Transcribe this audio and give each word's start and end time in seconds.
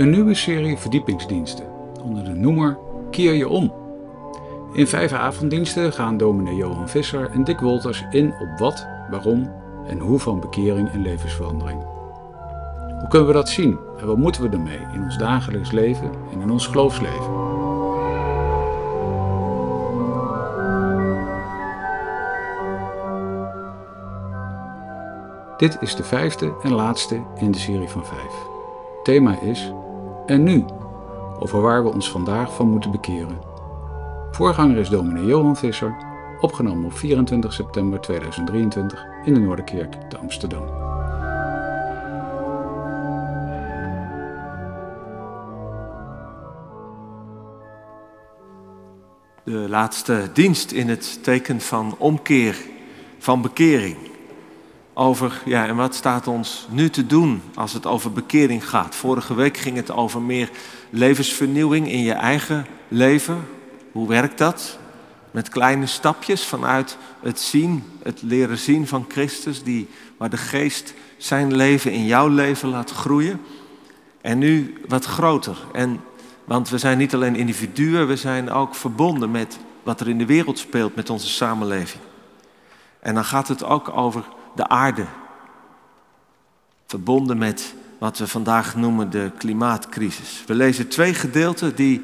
Een 0.00 0.10
nieuwe 0.10 0.34
serie 0.34 0.76
verdiepingsdiensten 0.76 1.66
onder 2.02 2.24
de 2.24 2.34
noemer 2.34 2.78
Keer 3.10 3.32
je 3.32 3.48
om. 3.48 3.72
In 4.72 4.86
vijf 4.86 5.12
avonddiensten 5.12 5.92
gaan 5.92 6.16
dominee 6.16 6.54
Johan 6.54 6.88
Visser 6.88 7.30
en 7.30 7.44
Dick 7.44 7.60
Wolters 7.60 8.04
in 8.10 8.34
op 8.40 8.58
wat, 8.58 8.86
waarom 9.10 9.52
en 9.86 9.98
hoe 9.98 10.18
van 10.18 10.40
bekering 10.40 10.90
en 10.90 11.02
levensverandering. 11.02 11.82
Hoe 12.98 13.08
kunnen 13.08 13.28
we 13.28 13.34
dat 13.34 13.48
zien 13.48 13.78
en 13.98 14.06
wat 14.06 14.16
moeten 14.16 14.42
we 14.42 14.48
ermee 14.48 14.86
in 14.92 15.02
ons 15.02 15.18
dagelijks 15.18 15.70
leven 15.70 16.10
en 16.32 16.40
in 16.40 16.50
ons 16.50 16.66
geloofsleven? 16.66 17.32
Dit 25.56 25.76
is 25.80 25.96
de 25.96 26.04
vijfde 26.04 26.52
en 26.62 26.72
laatste 26.72 27.22
in 27.38 27.50
de 27.50 27.58
serie 27.58 27.88
van 27.88 28.04
vijf. 28.04 28.48
Thema 29.02 29.40
is 29.40 29.72
En 30.30 30.42
nu? 30.42 30.64
Over 31.38 31.60
waar 31.60 31.82
we 31.82 31.92
ons 31.92 32.10
vandaag 32.10 32.54
van 32.54 32.68
moeten 32.68 32.90
bekeren. 32.90 33.38
Voorganger 34.30 34.76
is 34.76 34.88
dominee 34.88 35.26
Johan 35.26 35.56
Visser, 35.56 35.96
opgenomen 36.40 36.84
op 36.84 36.92
24 36.92 37.52
september 37.52 38.00
2023 38.00 39.06
in 39.24 39.34
de 39.34 39.40
Noorderkerk 39.40 39.94
te 40.08 40.18
Amsterdam. 40.18 40.66
De 49.44 49.66
laatste 49.68 50.30
dienst 50.32 50.70
in 50.70 50.88
het 50.88 51.24
teken 51.24 51.60
van 51.60 51.94
omkeer, 51.98 52.56
van 53.18 53.42
bekering 53.42 54.09
over, 54.94 55.42
ja, 55.44 55.66
en 55.66 55.76
wat 55.76 55.94
staat 55.94 56.26
ons 56.26 56.66
nu 56.70 56.90
te 56.90 57.06
doen 57.06 57.42
als 57.54 57.72
het 57.72 57.86
over 57.86 58.12
bekering 58.12 58.68
gaat? 58.68 58.94
Vorige 58.94 59.34
week 59.34 59.56
ging 59.56 59.76
het 59.76 59.90
over 59.90 60.22
meer 60.22 60.50
levensvernieuwing 60.90 61.90
in 61.90 62.02
je 62.02 62.12
eigen 62.12 62.66
leven. 62.88 63.46
Hoe 63.92 64.08
werkt 64.08 64.38
dat? 64.38 64.78
Met 65.30 65.48
kleine 65.48 65.86
stapjes 65.86 66.44
vanuit 66.44 66.96
het 67.22 67.40
zien, 67.40 67.84
het 68.02 68.22
leren 68.22 68.58
zien 68.58 68.86
van 68.86 69.04
Christus, 69.08 69.62
die, 69.62 69.88
waar 70.16 70.30
de 70.30 70.36
geest 70.36 70.94
zijn 71.16 71.56
leven 71.56 71.92
in 71.92 72.06
jouw 72.06 72.28
leven 72.28 72.68
laat 72.68 72.90
groeien. 72.90 73.40
En 74.20 74.38
nu 74.38 74.74
wat 74.88 75.04
groter. 75.04 75.56
En, 75.72 76.00
want 76.44 76.68
we 76.68 76.78
zijn 76.78 76.98
niet 76.98 77.14
alleen 77.14 77.36
individuen, 77.36 78.06
we 78.06 78.16
zijn 78.16 78.50
ook 78.50 78.74
verbonden 78.74 79.30
met 79.30 79.58
wat 79.82 80.00
er 80.00 80.08
in 80.08 80.18
de 80.18 80.26
wereld 80.26 80.58
speelt, 80.58 80.94
met 80.94 81.10
onze 81.10 81.28
samenleving. 81.28 82.02
En 83.00 83.14
dan 83.14 83.24
gaat 83.24 83.48
het 83.48 83.64
ook 83.64 83.96
over 83.96 84.24
de 84.54 84.68
aarde. 84.68 85.06
Verbonden 86.86 87.38
met 87.38 87.74
wat 87.98 88.18
we 88.18 88.26
vandaag 88.26 88.76
noemen 88.76 89.10
de 89.10 89.30
klimaatcrisis. 89.38 90.44
We 90.46 90.54
lezen 90.54 90.88
twee 90.88 91.14
gedeelten 91.14 91.74
die 91.74 92.02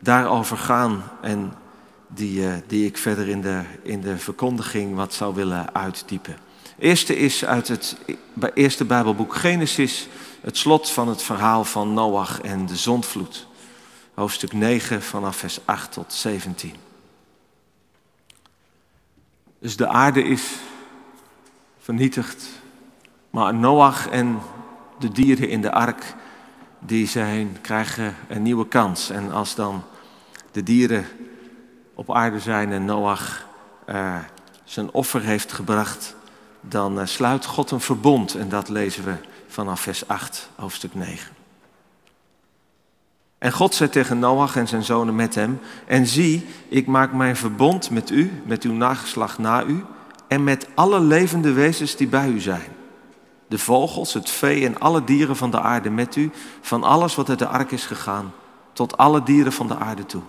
daarover 0.00 0.56
gaan 0.56 1.02
en 1.20 1.52
die, 2.08 2.40
uh, 2.40 2.52
die 2.66 2.86
ik 2.86 2.98
verder 2.98 3.28
in 3.28 3.40
de, 3.40 3.62
in 3.82 4.00
de 4.00 4.18
verkondiging 4.18 4.94
wat 4.94 5.14
zou 5.14 5.34
willen 5.34 5.74
uitdiepen. 5.74 6.36
eerste 6.78 7.16
is 7.16 7.44
uit 7.44 7.68
het 7.68 7.96
eerste 8.54 8.84
Bijbelboek 8.84 9.34
Genesis, 9.34 10.08
het 10.40 10.56
slot 10.56 10.90
van 10.90 11.08
het 11.08 11.22
verhaal 11.22 11.64
van 11.64 11.94
Noach 11.94 12.40
en 12.40 12.66
de 12.66 12.76
zondvloed. 12.76 13.46
Hoofdstuk 14.14 14.52
9 14.52 15.02
vanaf 15.02 15.36
vers 15.36 15.58
8 15.64 15.92
tot 15.92 16.12
17. 16.12 16.74
Dus 19.58 19.76
de 19.76 19.88
aarde 19.88 20.22
is 20.22 20.42
vernietigd. 21.84 22.48
Maar 23.30 23.54
Noach 23.54 24.08
en 24.08 24.38
de 24.98 25.08
dieren 25.08 25.48
in 25.48 25.60
de 25.60 25.72
ark, 25.72 26.14
die 26.78 27.06
zijn, 27.06 27.56
krijgen 27.60 28.14
een 28.28 28.42
nieuwe 28.42 28.68
kans. 28.68 29.10
En 29.10 29.32
als 29.32 29.54
dan 29.54 29.82
de 30.52 30.62
dieren 30.62 31.04
op 31.94 32.14
aarde 32.14 32.40
zijn 32.40 32.72
en 32.72 32.84
Noach 32.84 33.46
uh, 33.88 34.16
zijn 34.64 34.92
offer 34.92 35.22
heeft 35.22 35.52
gebracht, 35.52 36.16
dan 36.60 36.98
uh, 36.98 37.06
sluit 37.06 37.44
God 37.44 37.70
een 37.70 37.80
verbond. 37.80 38.34
En 38.34 38.48
dat 38.48 38.68
lezen 38.68 39.04
we 39.04 39.14
vanaf 39.48 39.80
vers 39.80 40.08
8, 40.08 40.48
hoofdstuk 40.54 40.94
9. 40.94 41.32
En 43.38 43.52
God 43.52 43.74
zei 43.74 43.90
tegen 43.90 44.18
Noach 44.18 44.56
en 44.56 44.68
zijn 44.68 44.82
zonen 44.82 45.14
met 45.14 45.34
hem: 45.34 45.60
En 45.86 46.06
zie, 46.06 46.46
ik 46.68 46.86
maak 46.86 47.12
mijn 47.12 47.36
verbond 47.36 47.90
met 47.90 48.10
u, 48.10 48.42
met 48.44 48.62
uw 48.62 48.72
nageslacht 48.72 49.38
na 49.38 49.64
u 49.64 49.84
en 50.34 50.44
met 50.44 50.68
alle 50.74 51.00
levende 51.00 51.52
wezens 51.52 51.96
die 51.96 52.06
bij 52.06 52.28
u 52.28 52.40
zijn. 52.40 52.72
De 53.48 53.58
vogels, 53.58 54.14
het 54.14 54.30
vee 54.30 54.64
en 54.66 54.80
alle 54.80 55.04
dieren 55.04 55.36
van 55.36 55.50
de 55.50 55.60
aarde 55.60 55.90
met 55.90 56.16
u, 56.16 56.30
van 56.60 56.82
alles 56.82 57.14
wat 57.14 57.28
uit 57.28 57.38
de 57.38 57.46
ark 57.46 57.70
is 57.70 57.86
gegaan, 57.86 58.32
tot 58.72 58.96
alle 58.96 59.22
dieren 59.22 59.52
van 59.52 59.66
de 59.66 59.76
aarde 59.76 60.06
toe. 60.06 60.22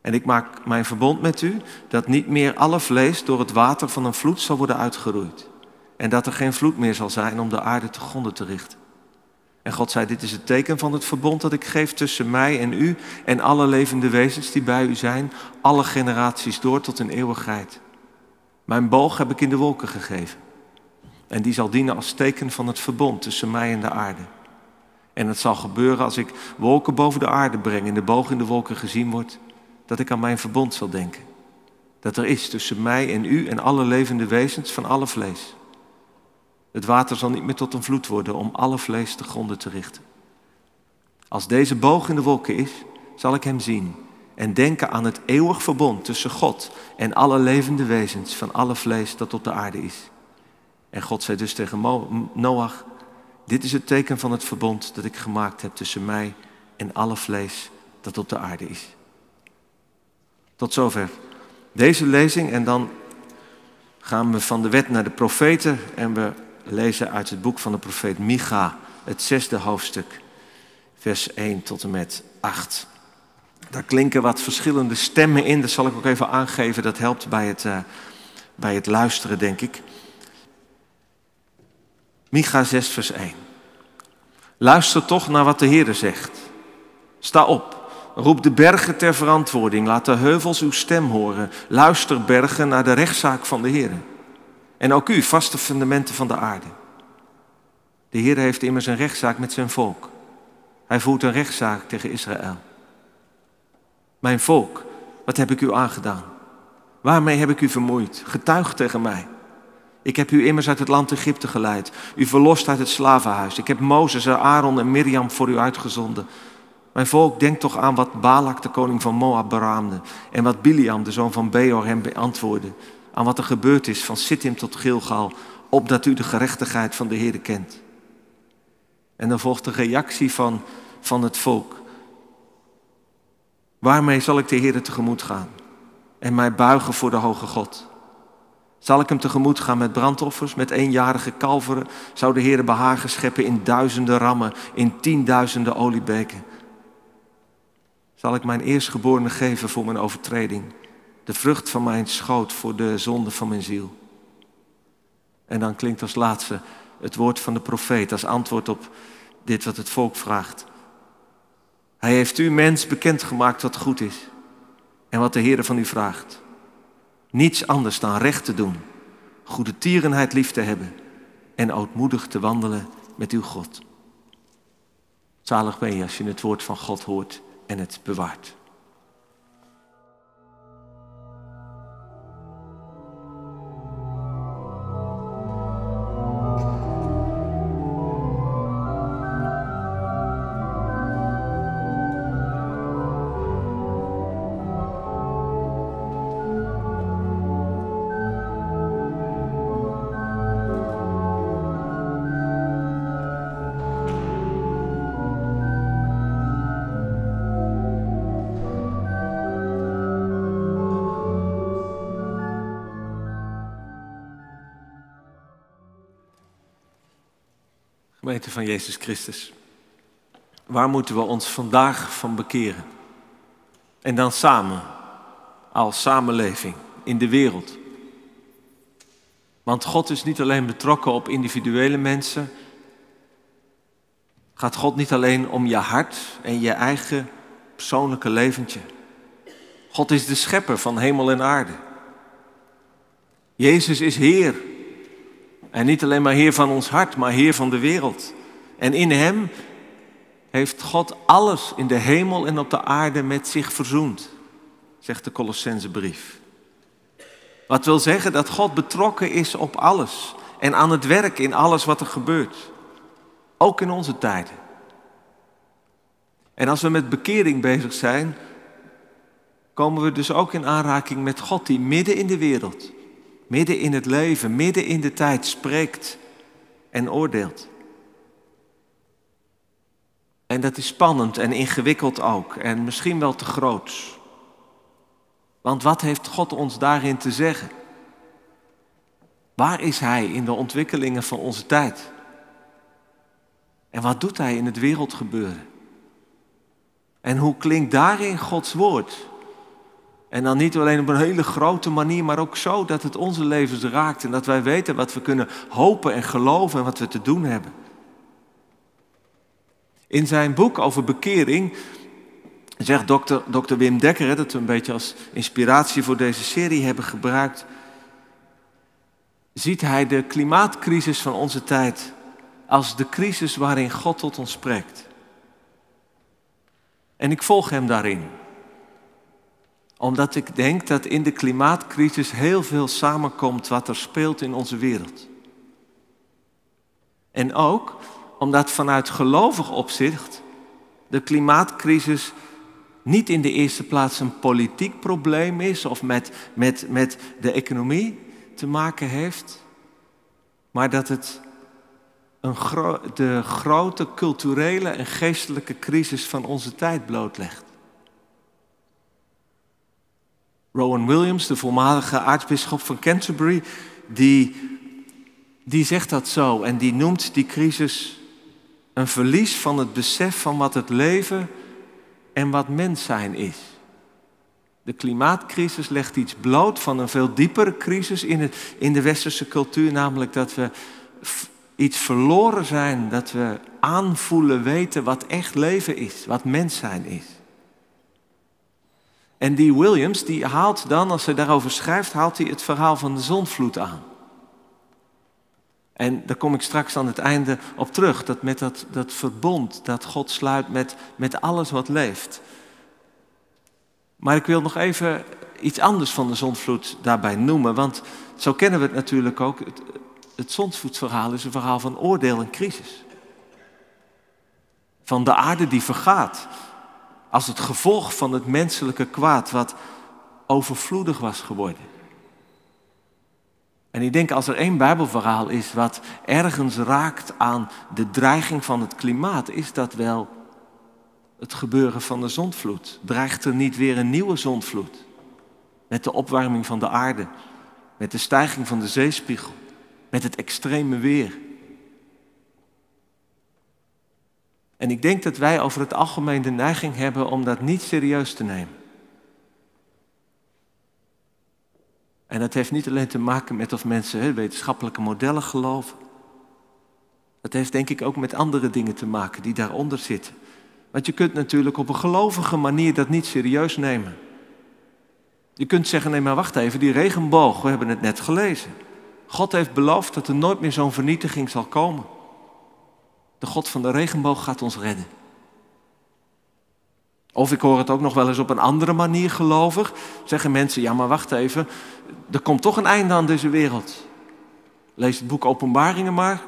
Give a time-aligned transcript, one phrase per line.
[0.00, 3.88] En ik maak mijn verbond met u dat niet meer alle vlees door het water
[3.88, 5.48] van een vloed zal worden uitgeroeid.
[5.96, 8.78] En dat er geen vloed meer zal zijn om de aarde te gronden te richten.
[9.62, 12.60] En God zei, dit is het teken van het verbond dat ik geef tussen mij
[12.60, 17.10] en u en alle levende wezens die bij u zijn, alle generaties door tot een
[17.10, 17.80] eeuwigheid.
[18.64, 20.38] Mijn boog heb ik in de wolken gegeven.
[21.28, 24.22] En die zal dienen als teken van het verbond tussen mij en de aarde.
[25.12, 28.38] En het zal gebeuren als ik wolken boven de aarde breng en de boog in
[28.38, 29.38] de wolken gezien wordt,
[29.86, 31.22] dat ik aan mijn verbond zal denken.
[32.00, 35.54] Dat er is tussen mij en u en alle levende wezens van alle vlees.
[36.72, 39.68] Het water zal niet meer tot een vloed worden om alle vlees te gronden te
[39.68, 40.02] richten.
[41.28, 42.70] Als deze boog in de wolken is,
[43.16, 43.94] zal ik hem zien
[44.40, 49.16] en denken aan het eeuwig verbond tussen God en alle levende wezens van alle vlees
[49.16, 50.10] dat op de aarde is.
[50.90, 51.80] En God zei dus tegen
[52.32, 52.84] Noach,
[53.46, 56.34] dit is het teken van het verbond dat ik gemaakt heb tussen mij
[56.76, 57.70] en alle vlees
[58.00, 58.88] dat op de aarde is.
[60.56, 61.10] Tot zover
[61.72, 62.90] deze lezing en dan
[63.98, 66.32] gaan we van de wet naar de profeten en we
[66.64, 70.20] lezen uit het boek van de profeet Micha, het zesde hoofdstuk,
[70.98, 72.88] vers 1 tot en met 8.
[73.70, 75.60] Daar klinken wat verschillende stemmen in.
[75.60, 76.82] Dat zal ik ook even aangeven.
[76.82, 77.78] Dat helpt bij het, uh,
[78.54, 79.82] bij het luisteren, denk ik.
[82.28, 83.32] Micha 6, vers 1.
[84.58, 86.38] Luister toch naar wat de Heer zegt.
[87.18, 87.78] Sta op.
[88.14, 89.86] Roep de bergen ter verantwoording.
[89.86, 91.50] Laat de heuvels uw stem horen.
[91.68, 93.90] Luister bergen naar de rechtszaak van de Heer.
[94.76, 96.66] En ook u, vaste fundamenten van de aarde.
[98.10, 100.08] De Heer heeft immers een rechtszaak met zijn volk.
[100.86, 102.56] Hij voert een rechtszaak tegen Israël.
[104.20, 104.84] Mijn volk,
[105.24, 106.22] wat heb ik u aangedaan?
[107.00, 108.22] Waarmee heb ik u vermoeid?
[108.26, 109.26] Getuig tegen mij.
[110.02, 113.58] Ik heb u immers uit het land Egypte geleid, u verlost uit het slavenhuis.
[113.58, 116.26] Ik heb Mozes, Aaron en Mirjam voor u uitgezonden.
[116.92, 120.00] Mijn volk, denk toch aan wat Balak, de koning van Moab, beraamde.
[120.30, 122.72] En wat Biliam, de zoon van Beor, hem beantwoordde.
[123.14, 125.32] Aan wat er gebeurd is van Sittim tot Gilgal,
[125.68, 127.80] opdat u de gerechtigheid van de Heer kent.
[129.16, 130.62] En dan volgt de reactie van,
[131.00, 131.79] van het volk.
[133.80, 135.48] Waarmee zal ik de Heer tegemoet gaan
[136.18, 137.88] en mij buigen voor de hoge God?
[138.78, 141.86] Zal ik hem tegemoet gaan met brandoffers, met eenjarige kalveren?
[142.14, 146.44] Zou de Heer behagen scheppen in duizenden rammen, in tienduizenden oliebeken?
[148.14, 150.64] Zal ik mijn eerstgeborene geven voor mijn overtreding,
[151.24, 153.96] de vrucht van mijn schoot voor de zonde van mijn ziel?
[155.46, 156.60] En dan klinkt als laatste
[157.00, 158.90] het woord van de profeet als antwoord op
[159.44, 160.64] dit wat het volk vraagt.
[162.00, 164.28] Hij heeft u mens bekendgemaakt wat goed is
[165.08, 166.42] en wat de Heer van u vraagt.
[167.30, 168.74] Niets anders dan recht te doen,
[169.44, 170.92] goede tierenheid lief te hebben
[171.54, 173.80] en ootmoedig te wandelen met uw God.
[175.42, 178.56] Zalig ben je als je het woord van God hoort en het bewaart.
[218.30, 219.52] Gemeente van Jezus Christus,
[220.66, 222.84] waar moeten we ons vandaag van bekeren?
[224.02, 224.82] En dan samen,
[225.72, 226.74] als samenleving
[227.04, 227.76] in de wereld.
[229.62, 232.50] Want God is niet alleen betrokken op individuele mensen.
[234.54, 237.30] Gaat God niet alleen om je hart en je eigen
[237.74, 238.80] persoonlijke leventje.
[239.90, 241.74] God is de schepper van hemel en aarde.
[243.56, 244.54] Jezus is Heer
[245.70, 248.34] en niet alleen maar Heer van ons hart, maar Heer van de wereld.
[248.78, 249.50] En in Hem
[250.50, 254.30] heeft God alles in de hemel en op de aarde met zich verzoend,
[254.98, 256.40] zegt de Colossensebrief.
[257.66, 261.84] Wat wil zeggen dat God betrokken is op alles en aan het werk in alles
[261.84, 262.70] wat er gebeurt.
[263.56, 264.54] Ook in onze tijden.
[266.54, 268.36] En als we met bekering bezig zijn,
[269.74, 272.92] komen we dus ook in aanraking met God die midden in de wereld
[273.50, 276.18] midden in het leven, midden in de tijd spreekt
[276.90, 277.68] en oordeelt.
[280.46, 284.18] En dat is spannend en ingewikkeld ook en misschien wel te groot.
[285.60, 287.70] Want wat heeft God ons daarin te zeggen?
[289.54, 292.12] Waar is Hij in de ontwikkelingen van onze tijd?
[293.90, 295.66] En wat doet Hij in het wereldgebeuren?
[297.20, 299.29] En hoe klinkt daarin Gods woord?
[300.30, 303.44] En dan niet alleen op een hele grote manier, maar ook zo dat het onze
[303.44, 307.08] levens raakt en dat wij weten wat we kunnen hopen en geloven en wat we
[307.08, 307.72] te doen hebben.
[310.06, 311.74] In zijn boek over bekering
[312.78, 317.04] zegt dokter, dokter Wim Dekker, dat we een beetje als inspiratie voor deze serie hebben
[317.04, 317.66] gebruikt,
[319.52, 322.12] ziet hij de klimaatcrisis van onze tijd
[322.66, 325.06] als de crisis waarin God tot ons spreekt.
[327.16, 328.38] En ik volg hem daarin
[330.00, 334.76] omdat ik denk dat in de klimaatcrisis heel veel samenkomt wat er speelt in onze
[334.76, 335.28] wereld.
[337.30, 337.98] En ook
[338.38, 340.42] omdat vanuit gelovig opzicht
[341.08, 342.32] de klimaatcrisis
[343.02, 348.18] niet in de eerste plaats een politiek probleem is of met, met, met de economie
[348.54, 349.64] te maken heeft,
[350.70, 351.40] maar dat het
[352.40, 352.56] een
[353.14, 357.69] de grote culturele en geestelijke crisis van onze tijd blootlegt.
[360.72, 363.62] Rowan Williams, de voormalige aartsbisschop van Canterbury,
[364.06, 364.54] die,
[365.64, 368.20] die zegt dat zo en die noemt die crisis
[368.92, 371.48] een verlies van het besef van wat het leven
[372.32, 373.56] en wat mens zijn is.
[374.82, 379.48] De klimaatcrisis legt iets bloot van een veel diepere crisis in, het, in de westerse
[379.48, 380.70] cultuur, namelijk dat we
[381.76, 387.24] iets verloren zijn, dat we aanvoelen, weten wat echt leven is, wat mens zijn is.
[389.40, 393.14] En die Williams, die haalt dan, als hij daarover schrijft, haalt hij het verhaal van
[393.14, 394.02] de zonvloed aan.
[395.92, 398.24] En daar kom ik straks aan het einde op terug.
[398.24, 402.40] Dat met dat, dat verbond dat God sluit met, met alles wat leeft.
[404.16, 405.24] Maar ik wil nog even
[405.60, 407.74] iets anders van de zonvloed daarbij noemen.
[407.74, 408.02] Want
[408.36, 409.58] zo kennen we het natuurlijk ook.
[409.58, 409.82] Het,
[410.36, 410.58] het
[411.32, 413.04] is een verhaal van oordeel en crisis.
[415.04, 416.48] Van de aarde die vergaat
[417.30, 419.74] als het gevolg van het menselijke kwaad wat
[420.46, 421.82] overvloedig was geworden.
[423.90, 428.80] En ik denk als er één Bijbelverhaal is wat ergens raakt aan de dreiging van
[428.80, 430.28] het klimaat, is dat wel
[431.38, 433.00] het gebeuren van de zondvloed.
[433.04, 435.04] Dreigt er niet weer een nieuwe zondvloed
[435.88, 437.26] met de opwarming van de aarde
[438.00, 439.52] met de stijging van de zeespiegel,
[440.10, 441.38] met het extreme weer.
[444.80, 448.34] En ik denk dat wij over het algemeen de neiging hebben om dat niet serieus
[448.34, 448.74] te nemen.
[452.26, 455.96] En dat heeft niet alleen te maken met of mensen wetenschappelijke modellen geloven.
[457.40, 460.34] Dat heeft denk ik ook met andere dingen te maken die daaronder zitten.
[460.90, 464.16] Want je kunt natuurlijk op een gelovige manier dat niet serieus nemen.
[465.54, 468.70] Je kunt zeggen, nee maar wacht even, die regenboog, we hebben het net gelezen.
[469.26, 472.04] God heeft beloofd dat er nooit meer zo'n vernietiging zal komen.
[473.40, 475.06] De God van de regenboog gaat ons redden.
[477.32, 479.92] Of ik hoor het ook nog wel eens op een andere manier gelovig.
[480.24, 481.68] Zeggen mensen, ja maar wacht even,
[482.30, 484.06] er komt toch een einde aan deze wereld.
[484.94, 486.42] Lees het boek Openbaringen maar.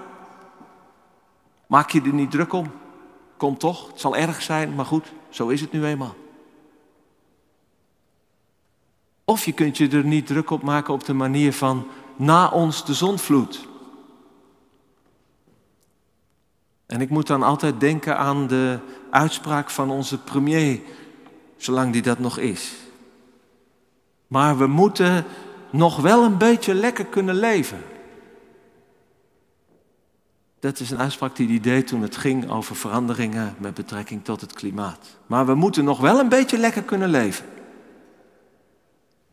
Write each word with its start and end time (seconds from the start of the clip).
Maak 1.67 1.91
je 1.91 2.03
er 2.03 2.15
niet 2.15 2.31
druk 2.31 2.53
om. 2.53 2.73
Komt 3.37 3.61
toch, 3.61 3.87
het 3.87 4.01
zal 4.01 4.17
erg 4.17 4.43
zijn, 4.43 4.75
maar 4.75 4.87
goed, 4.87 5.13
zo 5.29 5.49
is 5.49 5.61
het 5.61 5.73
nu 5.73 5.85
eenmaal. 5.85 6.15
Of 9.25 9.45
je 9.45 9.53
kunt 9.53 9.77
je 9.77 9.89
er 9.89 10.05
niet 10.05 10.27
druk 10.27 10.51
op 10.51 10.63
maken 10.63 10.95
op 10.95 11.05
de 11.05 11.15
manier 11.15 11.53
van 11.53 11.87
na 12.17 12.49
ons 12.49 12.85
de 12.85 12.95
zonvloed. 12.95 13.69
En 16.93 17.01
ik 17.01 17.11
moet 17.11 17.27
dan 17.27 17.43
altijd 17.43 17.81
denken 17.81 18.19
aan 18.19 18.47
de 18.47 18.79
uitspraak 19.11 19.71
van 19.71 19.91
onze 19.91 20.19
premier, 20.19 20.81
zolang 21.57 21.93
die 21.93 22.03
dat 22.03 22.19
nog 22.19 22.39
is. 22.39 22.75
Maar 24.27 24.59
we 24.59 24.67
moeten 24.67 25.25
nog 25.71 25.97
wel 25.97 26.25
een 26.25 26.39
beetje 26.39 26.75
lekker 26.75 27.05
kunnen 27.05 27.35
leven. 27.35 27.83
Dat 30.61 30.81
is 30.81 30.91
een 30.91 30.99
uitspraak 30.99 31.37
die 31.37 31.49
hij 31.49 31.61
deed 31.61 31.87
toen 31.87 32.03
het 32.03 32.17
ging 32.17 32.51
over 32.51 32.77
veranderingen 32.77 33.55
met 33.59 33.75
betrekking 33.75 34.25
tot 34.25 34.41
het 34.41 34.53
klimaat. 34.53 35.19
Maar 35.27 35.47
we 35.47 35.55
moeten 35.55 35.85
nog 35.85 36.01
wel 36.01 36.19
een 36.19 36.29
beetje 36.29 36.59
lekker 36.59 36.83
kunnen 36.83 37.09
leven. 37.09 37.47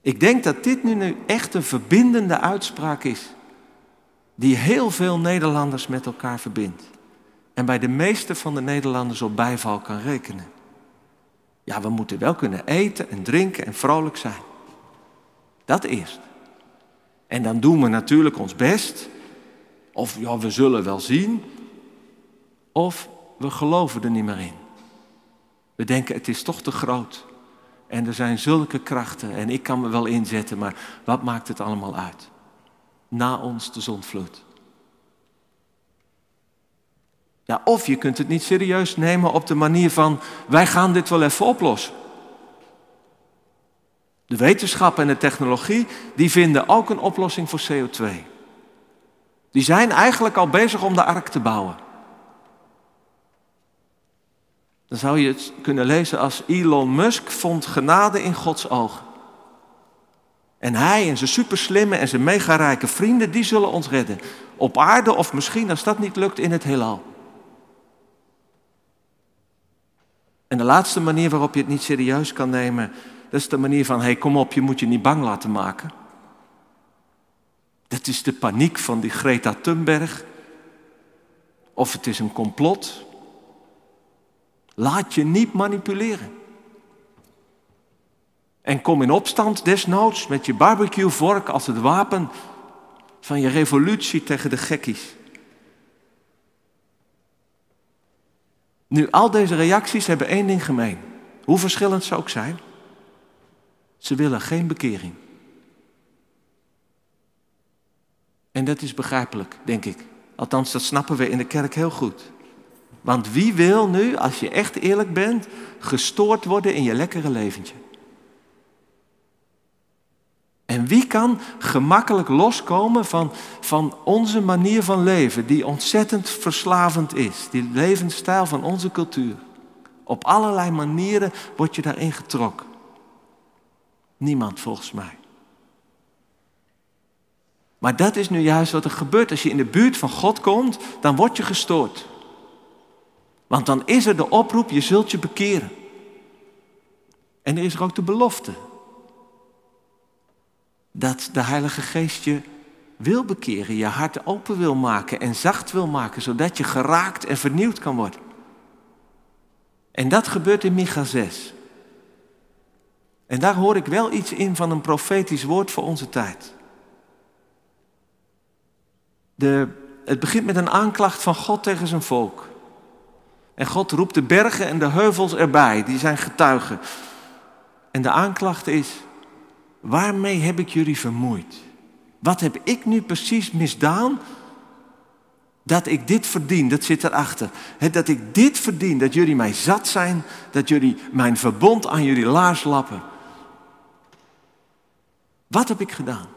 Ik 0.02 0.20
denk 0.20 0.44
dat 0.44 0.64
dit 0.64 0.84
nu 0.84 1.18
echt 1.26 1.54
een 1.54 1.64
verbindende 1.64 2.40
uitspraak 2.40 3.04
is, 3.04 3.34
die 4.36 4.56
heel 4.56 4.92
veel 4.92 5.20
Nederlanders 5.20 5.88
met 5.88 6.06
elkaar 6.06 6.40
verbindt. 6.40 6.98
En 7.60 7.66
bij 7.66 7.80
de 7.80 7.88
meeste 7.88 8.36
van 8.36 8.56
de 8.56 8.62
Nederlanders 8.62 9.22
op 9.22 9.36
bijval 9.36 9.80
kan 9.80 10.00
rekenen. 10.00 10.46
Ja, 11.64 11.82
we 11.82 11.90
moeten 11.90 12.20
wel 12.20 12.36
kunnen 12.36 12.66
eten 12.66 13.10
en 13.10 13.24
drinken 13.24 13.66
en 13.66 13.74
vrolijk 13.74 14.18
zijn. 14.18 14.42
Dat 15.66 15.84
eerst. 15.84 16.20
En 17.28 17.44
dan 17.44 17.60
doen 17.60 17.82
we 17.82 17.88
natuurlijk 17.88 18.40
ons 18.40 18.56
best. 18.56 19.10
Of 19.94 20.20
ja, 20.20 20.38
we 20.38 20.52
zullen 20.52 20.84
wel 20.84 21.00
zien. 21.00 21.44
Of 22.72 23.10
we 23.38 23.50
geloven 23.50 24.04
er 24.04 24.12
niet 24.12 24.24
meer 24.24 24.40
in. 24.40 24.56
We 25.76 25.84
denken 25.84 26.16
het 26.16 26.28
is 26.28 26.44
toch 26.44 26.62
te 26.62 26.72
groot. 26.72 27.26
En 27.88 28.08
er 28.08 28.14
zijn 28.14 28.40
zulke 28.40 28.80
krachten 28.80 29.32
en 29.32 29.50
ik 29.50 29.64
kan 29.64 29.82
me 29.82 29.90
wel 29.90 30.06
inzetten, 30.06 30.58
maar 30.58 30.76
wat 31.04 31.24
maakt 31.24 31.48
het 31.48 31.60
allemaal 31.60 31.96
uit? 31.96 32.30
Na 33.08 33.38
ons 33.38 33.74
de 33.74 33.82
zondvloed. 33.82 34.44
Ja, 37.50 37.62
of 37.64 37.88
je 37.88 37.96
kunt 37.96 38.18
het 38.18 38.28
niet 38.28 38.44
serieus 38.44 38.98
nemen 38.98 39.32
op 39.32 39.48
de 39.48 39.56
manier 39.56 39.92
van 39.92 40.20
wij 40.48 40.68
gaan 40.68 40.94
dit 40.94 41.10
wel 41.10 41.24
even 41.24 41.46
oplossen. 41.46 41.94
De 44.26 44.36
wetenschap 44.36 45.00
en 45.00 45.08
de 45.08 45.18
technologie 45.18 45.88
die 46.16 46.32
vinden 46.32 46.70
ook 46.70 46.90
een 46.90 47.00
oplossing 47.00 47.50
voor 47.50 47.62
CO2. 47.72 48.06
Die 49.52 49.64
zijn 49.64 49.92
eigenlijk 49.92 50.36
al 50.36 50.50
bezig 50.50 50.84
om 50.84 50.94
de 50.94 51.04
ark 51.04 51.28
te 51.28 51.40
bouwen. 51.40 51.76
Dan 54.88 54.98
zou 54.98 55.20
je 55.20 55.28
het 55.28 55.54
kunnen 55.62 55.86
lezen 55.86 56.20
als 56.20 56.44
Elon 56.48 56.96
Musk 56.96 57.32
vond 57.32 57.66
genade 57.66 58.24
in 58.24 58.34
Gods 58.34 58.70
ogen. 58.70 59.06
En 60.58 60.76
hij 60.76 61.10
en 61.10 61.18
zijn 61.18 61.30
superslimme 61.30 61.96
en 61.96 62.08
zijn 62.08 62.24
megarijke 62.24 62.88
vrienden, 62.88 63.32
die 63.32 63.44
zullen 63.44 63.72
ons 63.72 63.90
redden. 63.90 64.20
Op 64.56 64.78
aarde 64.78 65.16
of 65.16 65.34
misschien, 65.34 65.70
als 65.70 65.84
dat 65.84 66.00
niet 66.00 66.16
lukt, 66.16 66.40
in 66.40 66.52
het 66.52 66.64
heelal. 66.64 67.10
En 70.50 70.58
de 70.58 70.64
laatste 70.64 71.00
manier 71.00 71.30
waarop 71.30 71.54
je 71.54 71.60
het 71.60 71.70
niet 71.70 71.82
serieus 71.82 72.34
kan 72.34 72.50
nemen, 72.50 72.92
dat 73.30 73.40
is 73.40 73.50
de 73.50 73.58
manier 73.58 73.86
van, 73.86 74.00
hé 74.00 74.06
hey, 74.06 74.16
kom 74.16 74.38
op, 74.38 74.54
je 74.54 74.62
moet 74.62 74.80
je 74.80 74.88
niet 74.88 75.02
bang 75.02 75.24
laten 75.24 75.52
maken. 75.52 75.92
Dat 77.88 78.08
is 78.08 78.24
de 78.24 78.34
paniek 78.34 78.78
van 78.78 79.00
die 79.00 79.10
Greta 79.10 79.54
Thunberg. 79.62 80.24
Of 81.74 81.94
het 81.94 82.08
is 82.08 82.20
een 82.20 82.34
complot. 82.34 83.06
Laat 84.76 85.14
je 85.14 85.26
niet 85.26 85.54
manipuleren. 85.54 86.32
En 88.62 88.82
kom 88.82 89.02
in 89.02 89.12
opstand 89.12 89.66
desnoods 89.66 90.28
met 90.28 90.46
je 90.46 90.54
barbecuevork 90.54 91.50
als 91.50 91.68
het 91.68 91.80
wapen 91.80 92.30
van 93.22 93.42
je 93.42 93.48
revolutie 93.50 94.24
tegen 94.24 94.50
de 94.50 94.58
gekkies. 94.58 95.16
Nu, 98.90 99.08
al 99.10 99.32
deze 99.32 99.56
reacties 99.56 100.08
hebben 100.08 100.28
één 100.28 100.48
ding 100.48 100.66
gemeen. 100.66 100.98
Hoe 101.44 101.58
verschillend 101.58 102.04
ze 102.04 102.16
ook 102.16 102.30
zijn. 102.30 102.60
Ze 103.98 104.16
willen 104.16 104.42
geen 104.42 104.68
bekering. 104.68 105.14
En 108.52 108.66
dat 108.66 108.82
is 108.82 108.94
begrijpelijk, 108.94 109.58
denk 109.66 109.86
ik. 109.86 109.98
Althans, 110.36 110.72
dat 110.72 110.82
snappen 110.82 111.16
we 111.16 111.30
in 111.30 111.38
de 111.38 111.46
kerk 111.46 111.74
heel 111.74 111.90
goed. 111.90 112.32
Want 113.02 113.32
wie 113.32 113.54
wil 113.54 113.88
nu, 113.88 114.16
als 114.16 114.40
je 114.40 114.50
echt 114.50 114.76
eerlijk 114.76 115.14
bent, 115.14 115.48
gestoord 115.80 116.46
worden 116.46 116.74
in 116.74 116.84
je 116.84 116.94
lekkere 116.94 117.30
leventje? 117.30 117.76
En 120.70 120.86
wie 120.86 121.08
kan 121.08 121.40
gemakkelijk 121.60 122.28
loskomen 122.28 123.06
van, 123.06 123.32
van 123.60 123.96
onze 124.04 124.42
manier 124.42 124.84
van 124.84 125.04
leven, 125.04 125.48
die 125.48 125.66
ontzettend 125.66 126.30
verslavend 126.30 127.16
is, 127.16 127.48
die 127.52 127.70
levensstijl 127.74 128.46
van 128.46 128.64
onze 128.64 128.92
cultuur? 128.92 129.36
Op 130.04 130.24
allerlei 130.24 130.72
manieren 130.72 131.32
word 131.56 131.76
je 131.76 131.82
daarin 131.82 132.12
getrokken. 132.12 132.66
Niemand 134.18 134.60
volgens 134.60 134.92
mij. 134.92 135.18
Maar 137.78 137.96
dat 137.96 138.16
is 138.16 138.30
nu 138.30 138.40
juist 138.40 138.72
wat 138.72 138.86
er 138.86 138.92
gebeurt. 138.92 139.32
Als 139.32 139.44
je 139.44 139.50
in 139.50 139.58
de 139.58 139.66
buurt 139.66 139.98
van 139.98 140.10
God 140.10 140.40
komt, 140.40 140.78
dan 141.02 141.16
word 141.16 141.38
je 141.38 141.44
gestoord. 141.44 142.08
Want 143.48 143.66
dan 143.66 143.82
is 143.86 144.06
er 144.06 144.16
de 144.16 144.30
oproep, 144.30 144.70
je 144.70 144.82
zult 144.82 145.12
je 145.12 145.18
bekeren. 145.18 145.70
En 147.44 147.58
er 147.58 147.64
is 147.64 147.74
er 147.74 147.84
ook 147.84 147.96
de 147.96 148.02
belofte. 148.02 148.52
Dat 151.00 151.30
de 151.34 151.42
Heilige 151.42 151.82
Geest 151.82 152.24
je 152.24 152.42
wil 152.98 153.24
bekeren, 153.26 153.76
je 153.76 153.86
hart 153.86 154.26
open 154.26 154.58
wil 154.58 154.76
maken 154.76 155.20
en 155.20 155.36
zacht 155.36 155.72
wil 155.72 155.88
maken, 155.88 156.22
zodat 156.22 156.58
je 156.58 156.64
geraakt 156.64 157.26
en 157.26 157.38
vernieuwd 157.38 157.80
kan 157.80 157.96
worden. 157.96 158.20
En 159.92 160.10
dat 160.10 160.28
gebeurt 160.28 160.64
in 160.64 160.74
Micha 160.74 161.04
6. 161.04 161.54
En 163.28 163.40
daar 163.40 163.56
hoor 163.56 163.76
ik 163.76 163.86
wel 163.86 164.12
iets 164.12 164.32
in 164.32 164.56
van 164.56 164.72
een 164.72 164.82
profetisch 164.82 165.44
woord 165.44 165.72
voor 165.72 165.84
onze 165.84 166.10
tijd. 166.10 166.56
De, 169.36 169.68
het 170.06 170.20
begint 170.20 170.46
met 170.46 170.56
een 170.56 170.70
aanklacht 170.70 171.22
van 171.22 171.36
God 171.36 171.64
tegen 171.64 171.88
zijn 171.88 172.02
volk. 172.02 172.48
En 173.56 173.66
God 173.66 173.92
roept 173.92 174.14
de 174.14 174.24
bergen 174.24 174.68
en 174.68 174.80
de 174.80 174.90
heuvels 174.90 175.36
erbij, 175.36 175.84
die 175.84 175.98
zijn 175.98 176.18
getuigen. 176.18 176.80
En 177.92 178.02
de 178.02 178.12
aanklacht 178.12 178.68
is, 178.68 178.90
waarmee 179.80 180.40
heb 180.40 180.60
ik 180.60 180.70
jullie 180.70 181.00
vermoeid? 181.00 181.56
Wat 182.20 182.40
heb 182.40 182.60
ik 182.64 182.86
nu 182.86 183.02
precies 183.02 183.52
misdaan 183.52 184.20
dat 185.70 185.88
ik 185.88 186.08
dit 186.08 186.28
verdien, 186.28 186.70
dat 186.70 186.84
zit 186.84 187.04
erachter. 187.04 187.50
dat 187.92 188.08
ik 188.08 188.34
dit 188.36 188.60
verdien, 188.60 188.98
dat 188.98 189.14
jullie 189.14 189.36
mij 189.36 189.54
zat 189.54 189.88
zijn, 189.88 190.24
dat 190.52 190.70
jullie 190.70 190.98
mijn 191.12 191.38
verbond 191.38 191.88
aan 191.88 192.04
jullie 192.04 192.26
laars 192.26 192.64
lappen. 192.64 193.02
Wat 195.48 195.68
heb 195.68 195.82
ik 195.82 195.92
gedaan? 195.92 196.28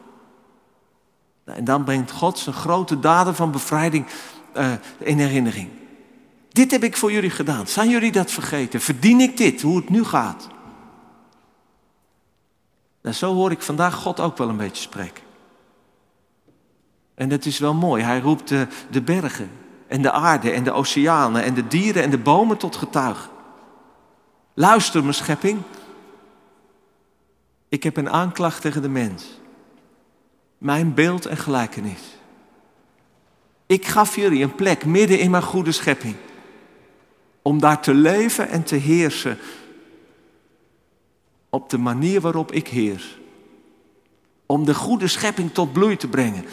Nou, 1.45 1.59
en 1.59 1.65
dan 1.65 1.85
brengt 1.85 2.11
God 2.11 2.39
zijn 2.39 2.55
grote 2.55 3.01
daden 3.01 3.35
van 3.35 3.51
bevrijding 3.51 4.07
uh, 4.57 4.73
in 4.99 5.19
herinnering. 5.19 5.69
Dit 6.49 6.71
heb 6.71 6.85
ik 6.85 6.97
voor 6.97 7.13
jullie 7.13 7.31
gedaan. 7.31 7.67
Zijn 7.67 7.89
jullie 7.89 8.13
dat 8.13 8.31
vergeten? 8.31 8.81
Verdien 8.81 9.21
ik 9.21 9.37
dit, 9.37 9.63
hoe 9.63 9.77
het 9.77 9.89
nu 9.89 10.05
gaat? 10.05 10.49
Nou, 13.03 13.15
zo 13.15 13.35
hoor 13.35 13.51
ik 13.51 13.63
vandaag 13.63 13.95
God 13.95 14.21
ook 14.21 14.39
wel 14.39 14.49
een 14.49 14.57
beetje 14.57 14.83
spreken. 14.83 15.23
En 17.15 17.29
dat 17.29 17.45
is 17.45 17.59
wel 17.59 17.75
mooi. 17.75 18.03
Hij 18.03 18.21
roept 18.21 18.49
de, 18.91 19.03
bergen 19.05 19.51
en 19.87 20.03
de 20.03 20.11
aarde 20.11 20.51
en 20.51 20.65
de 20.65 20.73
oceanen 20.73 21.43
en 21.43 21.55
de 21.55 21.67
dieren 21.67 22.03
en 22.03 22.11
de 22.11 22.19
bomen 22.19 22.57
tot 22.57 22.77
getuigen. 22.77 23.31
Luister, 24.55 25.03
mijn 25.03 25.15
schepping. 25.15 25.63
Ik 27.69 27.83
heb 27.83 27.97
een 27.97 28.11
aanklacht 28.11 28.61
tegen 28.61 28.83
de 28.83 28.89
mens. 28.89 29.41
Mijn 30.59 30.95
beeld 30.95 31.27
en 31.27 31.37
gelijkenis. 31.37 32.01
Ik 33.67 33.87
gaf 33.87 34.17
jullie 34.17 34.43
een 34.43 34.55
plek 34.55 34.85
midden 34.85 35.19
in 35.19 35.31
mijn 35.31 35.43
goede 35.43 35.73
schepping. 35.73 36.17
Om 37.43 37.61
daar 37.61 37.81
te 37.81 37.95
leven 37.95 38.49
en 38.49 38.63
te 38.63 38.77
heersen. 38.77 39.39
Op 41.55 41.71
de 41.71 41.79
manier 41.79 42.21
waarop 42.21 42.53
ik 42.53 42.69
heers. 42.69 43.19
Om 44.47 44.65
de 44.65 44.75
goede 44.75 45.09
schepping 45.09 45.53
tot 45.53 45.73
bloei 45.73 45.97
te 45.97 46.09
brengen. 46.09 46.45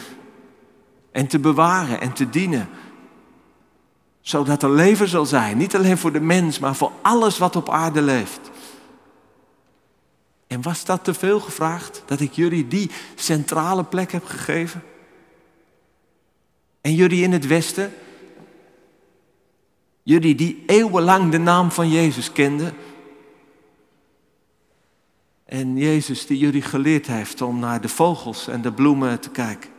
En 1.12 1.26
te 1.26 1.38
bewaren 1.38 2.00
en 2.00 2.12
te 2.12 2.30
dienen. 2.30 2.68
Zodat 4.20 4.62
er 4.62 4.70
leven 4.70 5.08
zal 5.08 5.26
zijn. 5.26 5.56
Niet 5.56 5.76
alleen 5.76 5.98
voor 5.98 6.12
de 6.12 6.20
mens, 6.20 6.58
maar 6.58 6.74
voor 6.74 6.92
alles 7.02 7.38
wat 7.38 7.56
op 7.56 7.68
aarde 7.68 8.02
leeft. 8.02 8.50
En 10.46 10.62
was 10.62 10.84
dat 10.84 11.04
te 11.04 11.14
veel 11.14 11.40
gevraagd? 11.40 12.02
Dat 12.06 12.20
ik 12.20 12.32
jullie 12.32 12.68
die 12.68 12.90
centrale 13.14 13.84
plek 13.84 14.12
heb 14.12 14.24
gegeven? 14.24 14.82
En 16.80 16.94
jullie 16.94 17.22
in 17.22 17.32
het 17.32 17.46
Westen, 17.46 17.92
jullie 20.02 20.34
die 20.34 20.62
eeuwenlang 20.66 21.30
de 21.30 21.38
naam 21.38 21.70
van 21.70 21.90
Jezus 21.90 22.32
kenden. 22.32 22.74
En 25.50 25.76
Jezus 25.76 26.26
die 26.26 26.38
jullie 26.38 26.62
geleerd 26.62 27.06
heeft 27.06 27.42
om 27.42 27.58
naar 27.58 27.80
de 27.80 27.88
vogels 27.88 28.48
en 28.48 28.62
de 28.62 28.72
bloemen 28.72 29.20
te 29.20 29.30
kijken. 29.30 29.70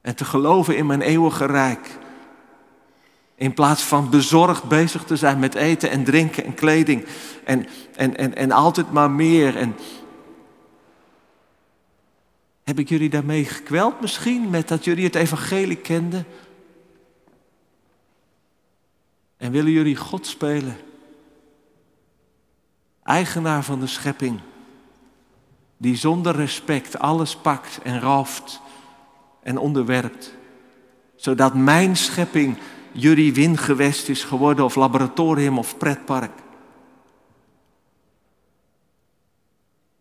En 0.00 0.16
te 0.16 0.24
geloven 0.24 0.76
in 0.76 0.86
mijn 0.86 1.00
eeuwige 1.00 1.46
rijk. 1.46 1.98
In 3.34 3.54
plaats 3.54 3.82
van 3.82 4.10
bezorgd 4.10 4.64
bezig 4.64 5.04
te 5.04 5.16
zijn 5.16 5.38
met 5.38 5.54
eten 5.54 5.90
en 5.90 6.04
drinken 6.04 6.44
en 6.44 6.54
kleding. 6.54 7.04
En, 7.44 7.66
en, 7.96 8.16
en, 8.16 8.36
en 8.36 8.50
altijd 8.50 8.92
maar 8.92 9.10
meer. 9.10 9.56
En 9.56 9.74
heb 12.64 12.78
ik 12.78 12.88
jullie 12.88 13.10
daarmee 13.10 13.44
gekweld 13.44 14.00
misschien 14.00 14.50
met 14.50 14.68
dat 14.68 14.84
jullie 14.84 15.04
het 15.04 15.14
evangelie 15.14 15.76
kenden? 15.76 16.26
En 19.36 19.52
willen 19.52 19.72
jullie 19.72 19.96
God 19.96 20.26
spelen? 20.26 20.76
Eigenaar 23.04 23.64
van 23.64 23.80
de 23.80 23.86
schepping, 23.86 24.40
die 25.76 25.96
zonder 25.96 26.36
respect 26.36 26.98
alles 26.98 27.36
pakt 27.36 27.80
en 27.82 28.00
raaft 28.00 28.60
en 29.42 29.58
onderwerpt, 29.58 30.34
zodat 31.16 31.54
mijn 31.54 31.96
schepping 31.96 32.58
jullie 32.92 33.34
wingewest 33.34 34.08
is 34.08 34.24
geworden 34.24 34.64
of 34.64 34.74
laboratorium 34.74 35.58
of 35.58 35.78
pretpark. 35.78 36.32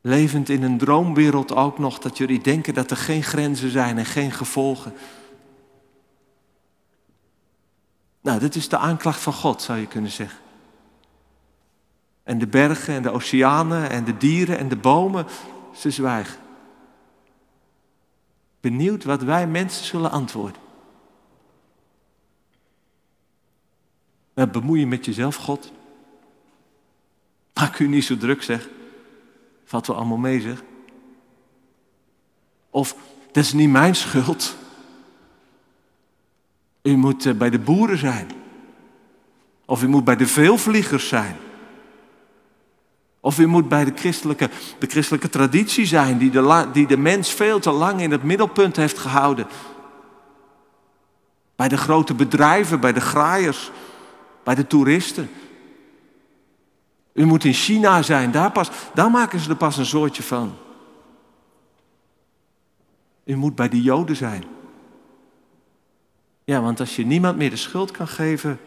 Levend 0.01 0.49
in 0.49 0.63
een 0.63 0.77
droomwereld 0.77 1.55
ook 1.55 1.79
nog 1.79 1.99
dat 1.99 2.17
jullie 2.17 2.41
denken 2.41 2.73
dat 2.73 2.91
er 2.91 2.97
geen 2.97 3.23
grenzen 3.23 3.69
zijn 3.69 3.97
en 3.97 4.05
geen 4.05 4.31
gevolgen. 4.31 4.93
Nou, 8.21 8.39
dit 8.39 8.55
is 8.55 8.69
de 8.69 8.77
aanklacht 8.77 9.19
van 9.19 9.33
God, 9.33 9.61
zou 9.61 9.79
je 9.79 9.87
kunnen 9.87 10.11
zeggen. 10.11 10.42
En 12.23 12.37
de 12.37 12.47
bergen 12.47 12.93
en 12.93 13.03
de 13.03 13.11
oceanen 13.11 13.89
en 13.89 14.03
de 14.03 14.17
dieren 14.17 14.57
en 14.57 14.69
de 14.69 14.75
bomen, 14.75 15.25
ze 15.75 15.91
zwijgen. 15.91 16.39
Benieuwd 18.59 19.03
wat 19.03 19.21
wij 19.21 19.47
mensen 19.47 19.85
zullen 19.85 20.11
antwoorden. 20.11 20.61
Nou, 24.33 24.49
bemoei 24.49 24.79
je 24.79 24.87
met 24.87 25.05
jezelf, 25.05 25.35
God. 25.35 25.71
Maak 27.53 27.79
u 27.79 27.87
niet 27.87 28.03
zo 28.03 28.17
druk, 28.17 28.43
zeg. 28.43 28.69
Valt 29.65 29.87
wel 29.87 29.95
allemaal 29.95 30.17
mee, 30.17 30.41
zeg. 30.41 30.63
Of, 32.69 32.95
dat 33.31 33.43
is 33.43 33.53
niet 33.53 33.69
mijn 33.69 33.95
schuld. 33.95 34.55
U 36.81 36.95
moet 36.95 37.25
eh, 37.25 37.33
bij 37.33 37.49
de 37.49 37.59
boeren 37.59 37.97
zijn. 37.97 38.31
Of 39.65 39.83
u 39.83 39.87
moet 39.87 40.03
bij 40.03 40.15
de 40.15 40.27
veelvliegers 40.27 41.07
zijn. 41.07 41.37
Of 43.25 43.39
u 43.39 43.47
moet 43.47 43.67
bij 43.67 43.85
de 43.85 43.91
christelijke, 43.95 44.49
de 44.79 44.87
christelijke 44.87 45.29
traditie 45.29 45.85
zijn, 45.85 46.17
die 46.17 46.31
de, 46.31 46.69
die 46.73 46.87
de 46.87 46.97
mens 46.97 47.29
veel 47.29 47.59
te 47.59 47.71
lang 47.71 48.01
in 48.01 48.11
het 48.11 48.23
middelpunt 48.23 48.75
heeft 48.75 48.97
gehouden. 48.97 49.47
Bij 51.55 51.67
de 51.67 51.77
grote 51.77 52.13
bedrijven, 52.13 52.79
bij 52.79 52.93
de 52.93 53.01
graaiers, 53.01 53.71
bij 54.43 54.55
de 54.55 54.67
toeristen. 54.67 55.29
U 57.13 57.25
moet 57.25 57.43
in 57.43 57.53
China 57.53 58.01
zijn, 58.01 58.31
daar, 58.31 58.51
pas, 58.51 58.69
daar 58.93 59.11
maken 59.11 59.39
ze 59.39 59.49
er 59.49 59.55
pas 59.55 59.77
een 59.77 59.85
soortje 59.85 60.23
van. 60.23 60.53
U 63.23 63.35
moet 63.35 63.55
bij 63.55 63.69
de 63.69 63.81
Joden 63.81 64.15
zijn. 64.15 64.43
Ja, 66.43 66.61
want 66.61 66.79
als 66.79 66.95
je 66.95 67.05
niemand 67.05 67.37
meer 67.37 67.49
de 67.49 67.55
schuld 67.55 67.91
kan 67.91 68.07
geven, 68.07 68.59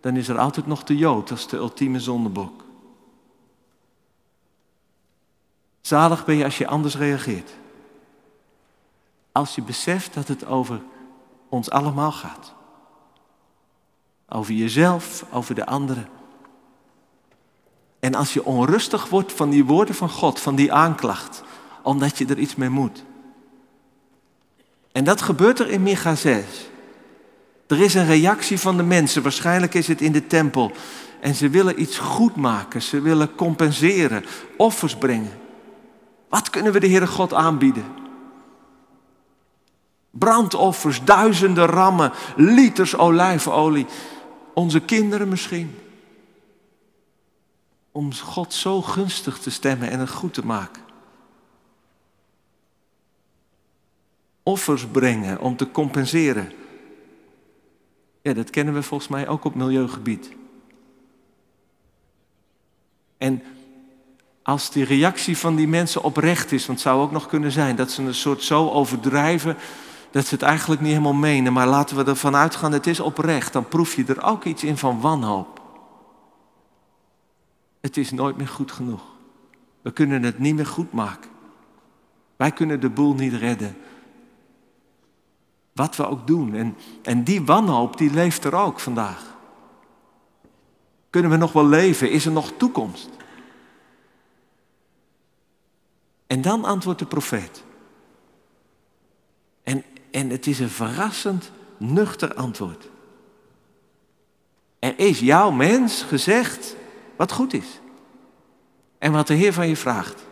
dan 0.00 0.16
is 0.16 0.28
er 0.28 0.38
altijd 0.38 0.66
nog 0.66 0.84
de 0.84 0.96
Jood, 0.96 1.28
dat 1.28 1.38
is 1.38 1.46
de 1.46 1.56
ultieme 1.56 2.00
zondebok. 2.00 2.61
Zalig 5.82 6.24
ben 6.24 6.36
je 6.36 6.44
als 6.44 6.58
je 6.58 6.66
anders 6.66 6.96
reageert. 6.96 7.50
Als 9.32 9.54
je 9.54 9.62
beseft 9.62 10.14
dat 10.14 10.28
het 10.28 10.46
over 10.46 10.80
ons 11.48 11.70
allemaal 11.70 12.12
gaat. 12.12 12.52
Over 14.28 14.52
jezelf, 14.52 15.24
over 15.32 15.54
de 15.54 15.66
anderen. 15.66 16.08
En 18.00 18.14
als 18.14 18.32
je 18.32 18.44
onrustig 18.44 19.08
wordt 19.08 19.32
van 19.32 19.50
die 19.50 19.64
woorden 19.64 19.94
van 19.94 20.10
God, 20.10 20.40
van 20.40 20.54
die 20.54 20.72
aanklacht, 20.72 21.42
omdat 21.82 22.18
je 22.18 22.26
er 22.26 22.38
iets 22.38 22.54
mee 22.54 22.68
moet. 22.68 23.04
En 24.92 25.04
dat 25.04 25.22
gebeurt 25.22 25.58
er 25.58 25.68
in 25.68 25.82
Micha 25.82 26.14
6. 26.14 26.44
Er 27.66 27.80
is 27.80 27.94
een 27.94 28.06
reactie 28.06 28.58
van 28.58 28.76
de 28.76 28.82
mensen, 28.82 29.22
waarschijnlijk 29.22 29.74
is 29.74 29.88
het 29.88 30.00
in 30.00 30.12
de 30.12 30.26
tempel. 30.26 30.72
En 31.20 31.34
ze 31.34 31.48
willen 31.48 31.80
iets 31.80 31.98
goed 31.98 32.36
maken, 32.36 32.82
ze 32.82 33.00
willen 33.00 33.34
compenseren, 33.34 34.24
offers 34.56 34.96
brengen. 34.96 35.41
Wat 36.32 36.50
kunnen 36.50 36.72
we 36.72 36.80
de 36.80 36.88
Heere 36.88 37.06
God 37.06 37.34
aanbieden? 37.34 37.84
Brandoffers, 40.10 41.04
duizenden 41.04 41.66
rammen, 41.66 42.12
liters 42.36 42.96
olijfolie. 42.96 43.86
Onze 44.54 44.80
kinderen 44.80 45.28
misschien. 45.28 45.78
Om 47.90 48.14
God 48.14 48.54
zo 48.54 48.82
gunstig 48.82 49.38
te 49.38 49.50
stemmen 49.50 49.90
en 49.90 49.98
het 49.98 50.10
goed 50.10 50.34
te 50.34 50.46
maken. 50.46 50.82
Offers 54.42 54.86
brengen 54.86 55.40
om 55.40 55.56
te 55.56 55.70
compenseren. 55.70 56.52
Ja, 58.22 58.32
dat 58.32 58.50
kennen 58.50 58.74
we 58.74 58.82
volgens 58.82 59.10
mij 59.10 59.28
ook 59.28 59.44
op 59.44 59.54
milieugebied. 59.54 60.32
En 63.18 63.42
als 64.42 64.70
die 64.70 64.84
reactie 64.84 65.38
van 65.38 65.56
die 65.56 65.68
mensen 65.68 66.02
oprecht 66.02 66.52
is, 66.52 66.66
want 66.66 66.78
het 66.78 66.88
zou 66.88 67.02
ook 67.02 67.10
nog 67.10 67.26
kunnen 67.26 67.52
zijn 67.52 67.76
dat 67.76 67.90
ze 67.90 68.02
een 68.02 68.14
soort 68.14 68.42
zo 68.42 68.70
overdrijven 68.70 69.56
dat 70.12 70.26
ze 70.26 70.34
het 70.34 70.42
eigenlijk 70.42 70.80
niet 70.80 70.90
helemaal 70.90 71.12
menen, 71.12 71.52
maar 71.52 71.66
laten 71.66 71.96
we 71.96 72.04
ervan 72.04 72.36
uitgaan, 72.36 72.72
het 72.72 72.86
is 72.86 73.00
oprecht, 73.00 73.52
dan 73.52 73.68
proef 73.68 73.94
je 73.94 74.04
er 74.04 74.22
ook 74.22 74.44
iets 74.44 74.64
in 74.64 74.76
van 74.76 75.00
wanhoop. 75.00 75.60
Het 77.80 77.96
is 77.96 78.10
nooit 78.10 78.36
meer 78.36 78.48
goed 78.48 78.72
genoeg. 78.72 79.02
We 79.82 79.90
kunnen 79.90 80.22
het 80.22 80.38
niet 80.38 80.54
meer 80.54 80.66
goed 80.66 80.92
maken. 80.92 81.30
Wij 82.36 82.50
kunnen 82.50 82.80
de 82.80 82.90
boel 82.90 83.14
niet 83.14 83.32
redden. 83.32 83.76
Wat 85.72 85.96
we 85.96 86.08
ook 86.08 86.26
doen. 86.26 86.54
En, 86.54 86.76
en 87.02 87.24
die 87.24 87.44
wanhoop, 87.44 87.96
die 87.96 88.10
leeft 88.10 88.44
er 88.44 88.54
ook 88.54 88.80
vandaag. 88.80 89.36
Kunnen 91.10 91.30
we 91.30 91.36
nog 91.36 91.52
wel 91.52 91.66
leven? 91.66 92.10
Is 92.10 92.26
er 92.26 92.32
nog 92.32 92.52
toekomst? 92.56 93.10
En 96.32 96.42
dan 96.42 96.64
antwoordt 96.64 96.98
de 96.98 97.06
profeet. 97.06 97.64
En, 99.62 99.84
en 100.10 100.30
het 100.30 100.46
is 100.46 100.58
een 100.58 100.70
verrassend 100.70 101.50
nuchter 101.76 102.34
antwoord. 102.34 102.88
Er 104.78 104.98
is 104.98 105.20
jouw 105.20 105.50
mens 105.50 106.02
gezegd 106.02 106.76
wat 107.16 107.32
goed 107.32 107.52
is. 107.52 107.80
En 108.98 109.12
wat 109.12 109.26
de 109.26 109.34
Heer 109.34 109.52
van 109.52 109.68
je 109.68 109.76
vraagt. 109.76 110.22